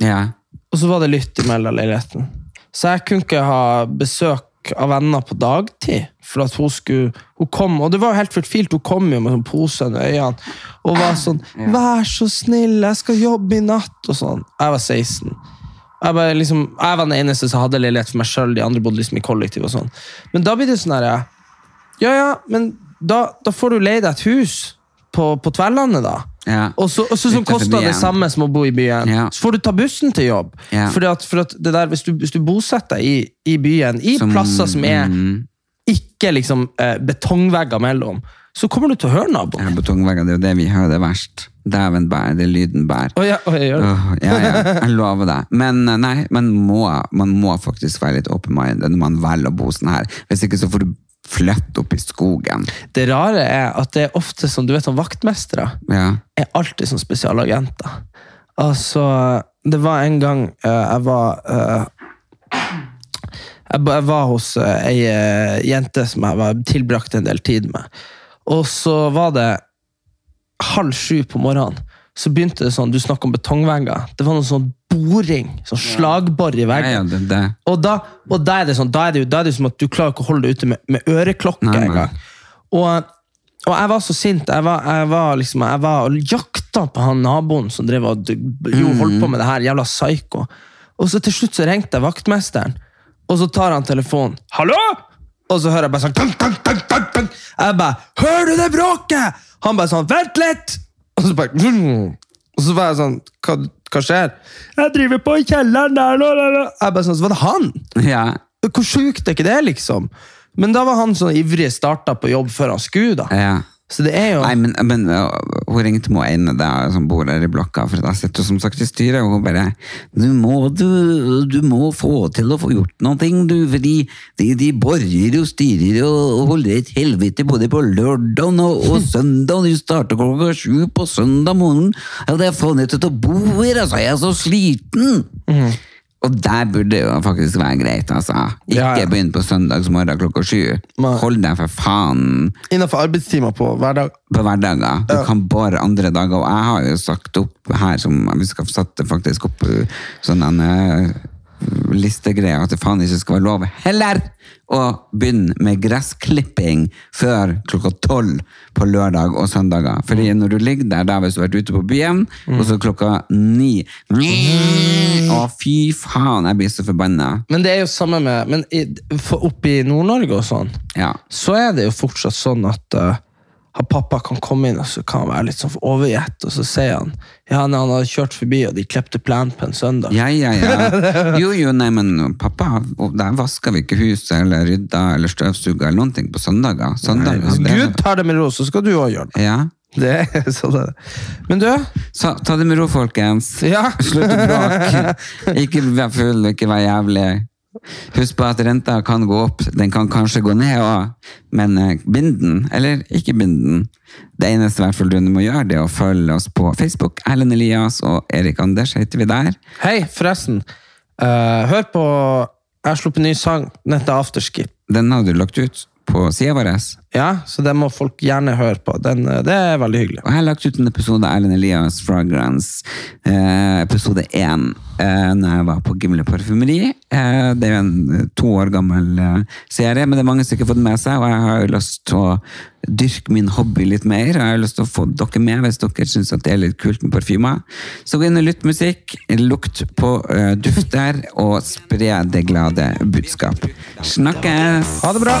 Ja. 0.00 0.32
og 0.72 0.78
så 0.78 0.88
var 0.88 1.00
det 1.00 1.12
lytt 1.14 1.38
i 1.38 1.46
leiligheten. 1.46 2.26
Så 2.72 2.92
jeg 2.92 3.06
kunne 3.06 3.24
ikke 3.24 3.44
ha 3.44 3.86
besøk 3.86 4.72
av 4.76 4.90
venner 4.90 5.22
på 5.24 5.36
dagtid. 5.38 6.08
For 6.26 6.42
at 6.44 6.54
hun 6.58 6.68
skulle 6.68 7.12
Hun 7.38 7.48
kom, 7.52 7.80
og 7.80 7.92
det 7.92 8.00
var 8.00 8.12
jo 8.14 8.20
helt 8.20 8.34
fortvilt, 8.34 8.72
hun 8.72 8.80
kom 8.80 9.12
jo 9.12 9.20
med 9.20 9.32
sånn 9.32 9.44
pose 9.46 9.84
under 9.86 10.00
øynene 10.00 10.36
og 10.84 10.96
var 10.96 11.14
sånn 11.14 11.40
'Vær 11.56 12.04
så 12.04 12.28
snill, 12.30 12.80
jeg 12.80 12.96
skal 12.96 13.16
jobbe 13.20 13.56
i 13.56 13.60
natt', 13.60 14.08
og 14.08 14.14
sånn. 14.14 14.42
Jeg 14.60 14.70
var 14.70 14.78
16. 14.78 15.36
Jeg, 16.04 16.36
liksom, 16.36 16.76
jeg 16.80 16.98
var 16.98 17.06
den 17.08 17.16
eneste 17.18 17.48
som 17.48 17.62
hadde 17.64 17.78
leilighet 17.80 18.10
for 18.12 18.18
meg 18.20 18.26
sjøl, 18.28 18.54
de 18.54 18.62
andre 18.64 18.80
bodde 18.84 19.00
liksom 19.00 19.16
i 19.16 19.24
kollektiv. 19.24 19.64
og 19.64 19.70
sånn. 19.72 19.90
Men 20.34 20.42
da 20.44 20.54
blir 20.56 20.66
det 20.68 20.78
sånn 20.82 20.92
her 20.98 21.06
Ja, 22.00 22.10
ja, 22.12 22.34
men 22.52 22.76
da, 23.00 23.30
da 23.44 23.50
får 23.52 23.70
du 23.70 23.78
leie 23.80 24.00
deg 24.04 24.10
et 24.12 24.24
hus 24.28 24.74
på, 25.16 25.30
på 25.40 25.50
Tverlandet, 25.56 26.02
da. 26.04 26.18
Ja. 26.46 26.66
Og 26.76 26.90
så, 26.92 27.06
og 27.10 27.16
så 27.18 27.30
som 27.32 27.44
koster 27.48 27.80
det 27.82 27.94
samme 27.96 28.28
som 28.30 28.44
å 28.44 28.48
bo 28.52 28.66
i 28.68 28.70
byen. 28.76 29.08
Ja. 29.08 29.24
Så 29.32 29.40
får 29.46 29.56
du 29.56 29.58
ta 29.64 29.72
bussen 29.72 30.12
til 30.14 30.28
jobb. 30.28 30.52
Ja. 30.70 30.90
Fordi 30.92 31.08
at, 31.08 31.24
for 31.24 31.40
at 31.42 31.54
det 31.58 31.72
der, 31.72 31.88
hvis, 31.90 32.04
du, 32.06 32.12
hvis 32.20 32.30
du 32.36 32.38
bosetter 32.44 33.00
deg 33.00 33.04
i, 33.08 33.16
i 33.48 33.56
byen, 33.58 33.98
i 34.04 34.18
Som- 34.20 34.30
plasser 34.36 34.66
som 34.70 34.84
er 34.84 35.06
Mm. 35.08 35.46
Ikke 36.16 36.32
liksom 36.32 36.66
eh, 36.80 36.96
betongvegger 37.04 37.80
mellom, 37.82 38.22
så 38.56 38.70
kommer 38.72 38.88
du 38.88 38.96
til 38.96 39.10
å 39.10 39.12
høre 39.18 39.32
naboen. 39.32 39.66
Ja, 39.66 39.74
Betongvegger, 39.76 40.24
det 40.24 40.32
er 40.32 40.38
jo 40.38 40.44
det 40.46 40.54
vi 40.56 40.68
hører 40.72 40.88
det 40.88 40.96
er 40.96 41.04
verst. 41.04 41.48
Dæven 41.66 42.06
bær, 42.08 42.36
det 42.38 42.46
lyden 42.48 42.86
bær. 42.88 43.12
Oh, 43.18 43.24
ja, 43.26 43.36
oh, 43.44 43.56
jeg 43.58 43.68
gjør 43.68 43.82
det. 43.82 43.90
Oh, 43.90 44.12
ja, 44.22 44.36
ja, 44.40 44.62
jeg 44.78 44.94
lover 44.94 45.28
deg. 45.28 45.50
Men 45.62 45.82
eh, 45.92 45.98
nei, 46.00 46.14
man 46.32 46.48
må, 46.54 46.86
man 47.12 47.34
må 47.36 47.56
faktisk 47.60 48.00
være 48.00 48.22
litt 48.22 48.30
open-minded 48.32 48.94
når 48.94 49.02
man 49.02 49.18
velger 49.20 49.52
å 49.52 49.58
bo 49.58 49.68
sånn 49.74 49.92
her. 49.92 50.08
Hvis 50.30 50.46
ikke 50.46 50.60
så 50.62 50.70
får 50.72 50.86
du 50.86 50.94
flytte 51.26 51.82
opp 51.82 51.92
i 51.92 52.00
skogen. 52.00 52.64
Det 52.94 53.08
rare 53.10 53.42
er 53.42 53.74
at 53.76 53.92
det 53.96 54.06
er 54.06 54.16
ofte 54.18 54.48
som 54.48 54.66
du 54.66 54.72
vet 54.76 54.86
om 54.88 54.96
vaktmestere. 54.96 55.66
Ja. 55.90 56.06
er 56.38 56.48
alltid 56.56 56.92
som 56.92 57.02
spesialagenter. 57.02 58.00
Altså, 58.62 59.02
det 59.66 59.82
var 59.82 60.06
en 60.06 60.20
gang 60.22 60.46
uh, 60.64 60.70
jeg 60.70 61.02
var 61.04 61.40
eh, 61.50 62.06
jeg, 63.72 64.04
var 64.08 64.28
hos 64.30 64.54
eh, 64.60 64.88
ei 64.90 65.00
eh, 65.10 65.58
jente 65.66 66.06
som 66.08 66.26
jeg 66.28 66.40
var 66.40 66.62
tilbrakte 66.68 67.20
en 67.20 67.28
del 67.28 67.42
tid 67.44 67.68
med. 67.72 67.88
Og 68.52 68.66
så 68.70 69.08
var 69.14 69.34
det 69.34 69.50
halv 70.76 70.94
sju 70.96 71.24
på 71.28 71.40
morgenen. 71.42 71.82
Så 72.16 72.30
begynte 72.32 72.64
det 72.64 72.72
sånn, 72.72 72.92
Du 72.94 72.96
snakker 73.00 73.28
om 73.28 73.34
betongvegger. 73.34 74.06
Det 74.16 74.24
var 74.24 74.38
noe 74.38 74.46
sånn 74.46 74.70
boring. 74.88 75.50
sånn 75.68 75.80
Slagbor 75.82 76.56
i 76.56 76.64
veggen. 76.64 77.10
ja, 77.12 77.18
det. 77.28 77.42
Og, 77.68 77.76
da, 77.84 77.98
og 78.30 78.40
da 78.46 78.62
er 78.62 78.70
det 78.70 78.76
sånn, 78.78 78.92
da 78.92 79.08
er 79.08 79.12
det, 79.12 79.24
jo, 79.24 79.28
da 79.34 79.42
er 79.42 79.50
det 79.50 79.56
som 79.58 79.68
at 79.68 79.76
du 79.76 79.84
klarer 79.84 80.14
ikke 80.14 80.24
å 80.24 80.30
holde 80.30 80.46
deg 80.46 80.56
ute 80.56 80.70
med, 80.70 80.80
med 80.88 81.10
øreklokke 81.12 81.68
engang. 81.68 82.14
Og, 82.72 83.10
og 83.66 83.74
jeg 83.74 83.90
var 83.92 84.00
så 84.06 84.16
sint. 84.16 84.48
Jeg 84.48 84.64
var, 84.64 84.88
jeg 84.88 85.10
var 85.12 85.36
liksom, 85.42 85.66
jeg 85.68 85.82
var 85.84 86.08
og 86.08 86.32
jakta 86.32 86.86
på 86.88 87.04
han 87.04 87.20
naboen 87.26 87.68
som 87.74 87.88
drev 87.88 88.08
og 88.08 88.32
jo, 88.32 88.96
holdt 89.02 89.20
på 89.20 89.30
med 89.32 89.42
det 89.42 89.50
her. 89.50 89.68
Jævla 89.68 89.84
psyko. 89.84 90.46
Og 90.96 91.12
så 91.12 91.20
til 91.20 91.36
slutt 91.36 91.58
så 91.58 91.68
ringte 91.68 91.98
jeg 91.98 92.06
vaktmesteren, 92.06 92.78
og 93.26 93.38
så 93.40 93.48
tar 93.50 93.74
han 93.74 93.86
telefonen. 93.86 94.36
Hallo? 94.54 94.78
Og 95.50 95.60
så 95.62 95.70
hører 95.70 95.86
jeg 95.86 95.94
bare 95.94 96.04
sånn 96.06 96.14
tang, 96.16 96.32
tang, 96.38 96.54
tang, 96.66 96.80
tang, 96.90 97.04
tang. 97.14 97.26
Jeg 97.56 97.76
bare 97.78 97.96
Hører 98.18 98.48
du 98.50 98.56
det 98.58 98.70
bråket? 98.74 99.44
Han 99.64 99.78
bare 99.78 99.90
sånn 99.92 100.08
Vent 100.10 100.40
litt! 100.42 100.74
Og 101.16 101.28
så 101.28 101.34
bare 101.38 101.54
vroom. 101.54 102.16
Og 102.58 102.64
så 102.66 102.74
var 102.76 102.90
jeg 102.90 102.98
sånn 102.98 103.14
Hva, 103.46 103.54
hva 103.94 104.02
skjer? 104.02 104.32
Jeg 104.76 104.94
driver 104.96 105.22
på 105.22 105.36
i 105.38 105.46
kjelleren 105.46 105.94
der 105.96 106.18
nå. 106.20 106.32
Jeg 106.34 106.96
bare 106.98 107.06
sånn, 107.06 107.18
Så 107.18 107.24
var 107.28 107.34
det 107.36 107.40
han? 107.44 107.70
Ja. 108.04 108.24
Hvor 108.66 108.86
sjukt 108.86 109.22
er 109.28 109.36
ikke 109.36 109.46
det, 109.46 109.60
liksom? 109.68 110.10
Men 110.58 110.74
da 110.74 110.82
var 110.88 110.98
han 110.98 111.14
sånn 111.14 111.36
ivrig 111.38 111.68
starta 111.72 112.16
på 112.18 112.32
jobb 112.32 112.50
før 112.50 112.74
han 112.74 112.82
skulle. 112.82 113.14
da. 113.22 113.26
Ja. 113.30 113.54
Så 113.86 114.02
det 114.02 114.16
er 114.18 114.32
jo 114.34 114.40
Nei, 114.42 114.56
men, 114.58 114.72
men 114.82 115.04
hun 115.06 115.84
ringte 115.86 116.10
meg 116.10 116.32
ene 116.34 116.56
da, 116.58 116.88
som 116.90 117.04
bor 117.06 117.22
der 117.28 117.44
i 117.46 117.50
blokka, 117.50 117.84
for 117.86 118.02
jeg 118.02 118.18
sitter 118.18 118.46
som 118.46 118.58
sagt 118.62 118.82
i 118.82 118.88
styret, 118.88 119.20
og 119.22 119.36
hun 119.36 119.44
bare 119.44 119.68
du 120.10 120.26
må, 120.34 120.66
du, 120.74 121.46
du 121.46 121.60
må 121.62 121.92
få 121.94 122.26
til 122.34 122.50
å 122.50 122.58
få 122.58 122.72
gjort 122.74 123.06
noe, 123.06 123.30
du, 123.46 123.56
fordi 123.70 123.94
de, 124.40 124.50
de 124.58 124.72
borger 124.74 125.38
og 125.38 125.46
styrer 125.52 126.02
og 126.02 126.50
holder 126.50 126.80
et 126.80 126.92
helvete 126.98 127.46
både 127.46 127.70
på 127.70 127.84
lørdag 127.86 128.58
og, 128.64 128.86
og 128.90 129.02
søndag. 129.06 129.66
De 129.66 129.76
starter 129.78 130.18
klokka 130.18 130.52
sju 130.56 130.86
på 130.90 131.06
søndag 131.06 131.58
morgen. 131.58 131.92
Ja, 132.26 132.34
det 132.40 132.50
er 132.50 132.56
faen 132.58 132.82
ikke 132.82 132.98
til 132.98 133.10
å 133.10 133.18
bo 133.26 133.38
her, 133.60 133.84
altså. 133.84 134.00
Jeg 134.02 134.16
er 134.16 134.22
så 134.22 134.34
sliten. 134.36 135.22
Og 136.26 136.34
der 136.42 136.66
burde 136.72 136.90
det 136.92 137.02
jo 137.04 137.14
faktisk 137.24 137.58
være 137.60 137.78
greit, 137.80 138.10
altså. 138.10 138.34
Ikke 138.66 138.80
Ja, 138.80 138.92
ja. 138.98 139.06
begynn 139.10 139.30
på 139.34 139.42
søndagsmorgen 139.46 140.18
klokka 140.20 140.42
sju. 140.46 140.76
Hold 141.22 141.38
deg 141.44 141.56
for 141.60 141.70
faen 141.78 142.52
innenfor 142.72 143.06
arbeidstimer 143.06 143.54
på 143.56 143.70
hverdag. 143.80 144.10
på 144.34 144.42
hverdager. 144.42 145.06
Du 145.08 145.14
kan 145.28 145.44
bare 145.48 145.78
andre 145.80 146.10
dager. 146.10 146.42
Og 146.42 146.48
jeg 146.50 146.64
har 146.70 146.90
jo 146.90 146.96
sagt 147.00 147.38
opp 147.40 147.72
her 147.76 147.96
som 148.02 148.26
Vi 148.36 148.46
skal 148.48 148.66
sette 148.66 149.06
faktisk 149.06 149.46
opp 149.48 149.62
uh, 149.66 149.86
sånn 150.26 150.42
en 150.42 150.60
listegreie 151.96 152.58
at 152.62 152.72
det 152.72 152.80
faen 152.82 153.00
ikke 153.04 153.20
skal 153.20 153.38
være 153.38 153.46
lov 153.46 153.64
heller 153.84 154.20
å 154.66 154.80
begynne 155.14 155.54
med 155.62 155.78
gressklipping 155.84 156.86
før 157.14 157.52
klokka 157.70 157.92
tolv 158.02 158.40
på 158.74 158.86
lørdag 158.90 159.36
og 159.38 159.46
søndager. 159.50 160.00
Fordi 160.08 160.26
når 160.34 160.50
du 160.52 160.56
ligger 160.58 160.88
der, 160.90 161.06
da 161.06 161.20
hvis 161.22 161.36
du 161.36 161.40
har 161.40 161.46
vært 161.46 161.60
ute 161.60 161.76
på 161.76 161.82
byen, 161.86 162.24
og 162.50 162.64
så 162.66 162.78
klokka 162.82 163.12
ni 163.30 163.84
Å, 165.30 165.38
fy 165.54 165.92
faen, 165.94 166.48
jeg 166.50 166.58
blir 166.58 166.72
så 166.72 166.84
forbanna. 166.86 167.28
Men 167.52 167.62
det 167.62 167.76
er 167.76 167.80
jo 167.84 167.90
samme 167.90 168.18
med 168.22 168.50
Men 168.50 168.64
i, 168.74 168.84
oppe 169.38 169.70
i 169.70 169.86
Nord-Norge 169.86 170.40
og 170.40 170.44
sånn, 170.46 170.70
Ja. 170.98 171.12
så 171.30 171.54
er 171.58 171.72
det 171.76 171.86
jo 171.86 171.94
fortsatt 171.94 172.34
sånn 172.34 172.66
at 172.66 172.98
uh, 172.98 173.14
han 173.76 173.86
pappa 173.92 174.18
kan 174.24 174.38
komme 174.40 174.70
inn 174.72 174.78
og 174.80 174.86
så 174.88 175.02
kan 175.04 175.26
han 175.26 175.28
være 175.34 175.46
litt 175.50 175.58
sånn 175.60 175.74
overgitt, 175.84 176.46
og 176.48 176.52
så 176.54 176.64
sier 176.64 176.94
han 176.96 177.10
ja, 177.46 177.60
nei, 177.68 177.78
han 177.78 177.90
hadde 177.92 178.08
kjørt 178.10 178.34
forbi, 178.34 178.62
og 178.66 178.72
de 178.74 178.82
klepte 178.88 179.20
plenen 179.22 179.52
på 179.54 179.68
en 179.68 179.74
søndag. 179.76 180.14
Ja, 180.16 180.26
ja, 180.32 180.50
ja. 180.56 181.36
Jo, 181.42 181.52
jo, 181.54 181.70
nei, 181.76 181.90
men 181.94 182.34
pappa, 182.40 182.80
der 183.14 183.36
vasker 183.38 183.74
vi 183.76 183.84
ikke 183.84 183.98
huset 184.00 184.32
eller 184.40 184.64
rydder 184.66 185.14
eller 185.18 185.30
støvsuger 185.30 185.86
eller 185.90 186.00
noen 186.00 186.10
ting 186.16 186.32
på 186.34 186.40
søndager. 186.42 186.96
søndager 186.98 187.44
Hvis 187.44 187.60
det 187.62 187.70
er- 187.70 187.82
Gud 187.84 187.96
tar 188.00 188.16
det 188.18 188.26
med 188.26 188.40
ro, 188.40 188.48
så 188.50 188.66
skal 188.66 188.82
du 188.82 188.94
òg 188.96 189.12
gjøre 189.14 189.30
det. 189.36 189.44
Ja. 189.44 189.58
det 189.96 190.14
er 190.40 190.50
sånn 190.58 190.74
det. 190.74 190.88
Men 191.50 191.62
du, 191.62 191.68
Så, 192.16 192.32
ta 192.44 192.56
det 192.58 192.66
med 192.66 192.80
ro, 192.80 192.88
folkens. 192.90 193.52
Ja. 193.62 193.90
Slutt 194.00 194.26
å 194.32 194.40
bråke. 194.48 195.14
Ikke 195.62 195.84
vær 196.00 196.10
full, 196.16 196.48
ikke 196.50 196.66
vær 196.72 196.82
jævlig. 196.82 197.28
Husk 198.16 198.36
på 198.38 198.46
at 198.46 198.60
renta 198.64 198.98
kan 199.06 199.26
gå 199.28 199.38
opp, 199.46 199.64
den 199.76 199.92
kan 199.94 200.08
kanskje 200.12 200.42
gå 200.44 200.54
ned 200.58 200.80
òg, 200.82 201.32
men 201.56 201.76
eh, 201.82 202.02
bind 202.04 202.40
den, 202.40 202.58
eller 202.74 203.02
ikke 203.10 203.36
bind 203.36 203.60
den. 203.64 203.84
Det 204.40 204.50
eneste 204.54 204.84
hvert 204.84 204.96
fall 204.96 205.10
du 205.12 205.18
må 205.28 205.44
gjøre, 205.44 205.66
det 205.68 205.78
er 205.78 205.84
å 205.84 205.92
følge 205.92 206.36
oss 206.36 206.48
på 206.48 206.70
Facebook. 206.78 207.20
Erlend 207.28 207.56
Elias 207.56 208.00
og 208.06 208.24
Erik 208.34 208.60
Anders 208.62 208.94
heter 208.96 209.22
vi 209.22 209.28
der. 209.28 209.52
hei, 209.82 209.98
forresten. 210.12 210.62
Uh, 211.16 211.64
hør 211.70 211.84
på 211.94 212.04
Jeg 212.84 212.92
har 212.92 212.98
sluppet 213.00 213.24
ny 213.24 213.32
sang. 213.34 213.70
Den 213.84 213.96
heter 213.98 214.20
Afterskip. 214.20 214.70
Den 214.92 215.10
har 215.10 215.24
du 215.26 215.32
lagt 215.34 215.58
ut 215.58 215.86
på 216.06 216.28
sida 216.30 216.54
vår. 216.54 216.68
Ja, 217.16 217.28
så 217.48 217.64
det 217.64 217.72
må 217.76 217.88
folk 217.92 218.20
gjerne 218.22 218.56
høre 218.58 218.80
på. 218.84 218.96
Den, 219.02 219.24
eh, 219.28 219.42
det 219.46 219.54
er 219.54 219.80
veldig 219.80 220.02
hyggelig. 220.02 220.22
Og 220.22 220.30
jeg 220.30 220.38
har 220.38 220.48
lagt 220.50 220.66
ut 220.66 220.80
en 220.80 220.90
episode 220.90 221.24
av 221.24 221.36
Erlend 221.36 221.56
Elias 221.56 222.00
Fragrance, 222.04 222.84
eh, 223.24 223.80
episode 223.82 224.26
én, 224.36 224.74
eh, 225.00 225.32
når 225.34 225.56
jeg 225.56 225.66
var 225.70 225.80
på 225.80 225.96
Gimle 226.00 226.24
parfymeri. 226.24 226.92
Eh, 227.10 227.54
det 227.54 227.64
er 227.68 227.74
jo 227.74 227.80
en 227.80 228.30
to 228.36 228.52
år 228.60 228.70
gammel 228.74 229.18
eh, 229.18 229.58
serie, 229.70 230.06
men 230.06 230.16
det 230.16 230.24
er 230.24 230.30
mange 230.30 230.44
som 230.44 230.56
ikke 230.56 230.66
har 230.66 230.74
fått 230.74 230.86
med 230.88 231.00
seg, 231.00 231.20
og 231.20 231.30
jeg 231.30 231.44
har 231.46 231.60
jo 231.60 231.74
lyst 231.76 232.04
til 232.06 232.16
å 232.16 232.40
dyrke 232.86 233.32
min 233.34 233.48
hobby 233.50 233.84
litt 233.84 234.04
mer, 234.06 234.28
og 234.36 234.42
jeg 234.42 234.52
har 234.52 234.62
lyst 234.62 234.76
til 234.78 234.86
å 234.86 234.90
få 234.90 235.06
dere 235.10 235.42
med 235.42 235.64
hvis 235.64 235.80
dere 235.82 236.06
syns 236.06 236.32
at 236.36 236.44
det 236.46 236.52
er 236.52 236.62
litt 236.62 236.78
kult 236.78 237.02
med 237.02 237.14
parfymer. 237.16 237.62
Så 238.04 238.20
gå 238.20 238.28
inn 238.28 238.38
og 238.38 238.46
lytt 238.46 238.66
musikk, 238.68 239.16
lukt 239.40 239.82
på 239.98 240.12
eh, 240.30 240.52
dufter, 240.54 241.24
og 241.34 241.58
spre 241.66 242.20
det 242.30 242.46
glade 242.46 242.92
budskap. 243.02 243.66
Snakkes! 244.02 245.00
Ha 245.02 245.16
det 245.16 245.24
bra! 245.24 245.40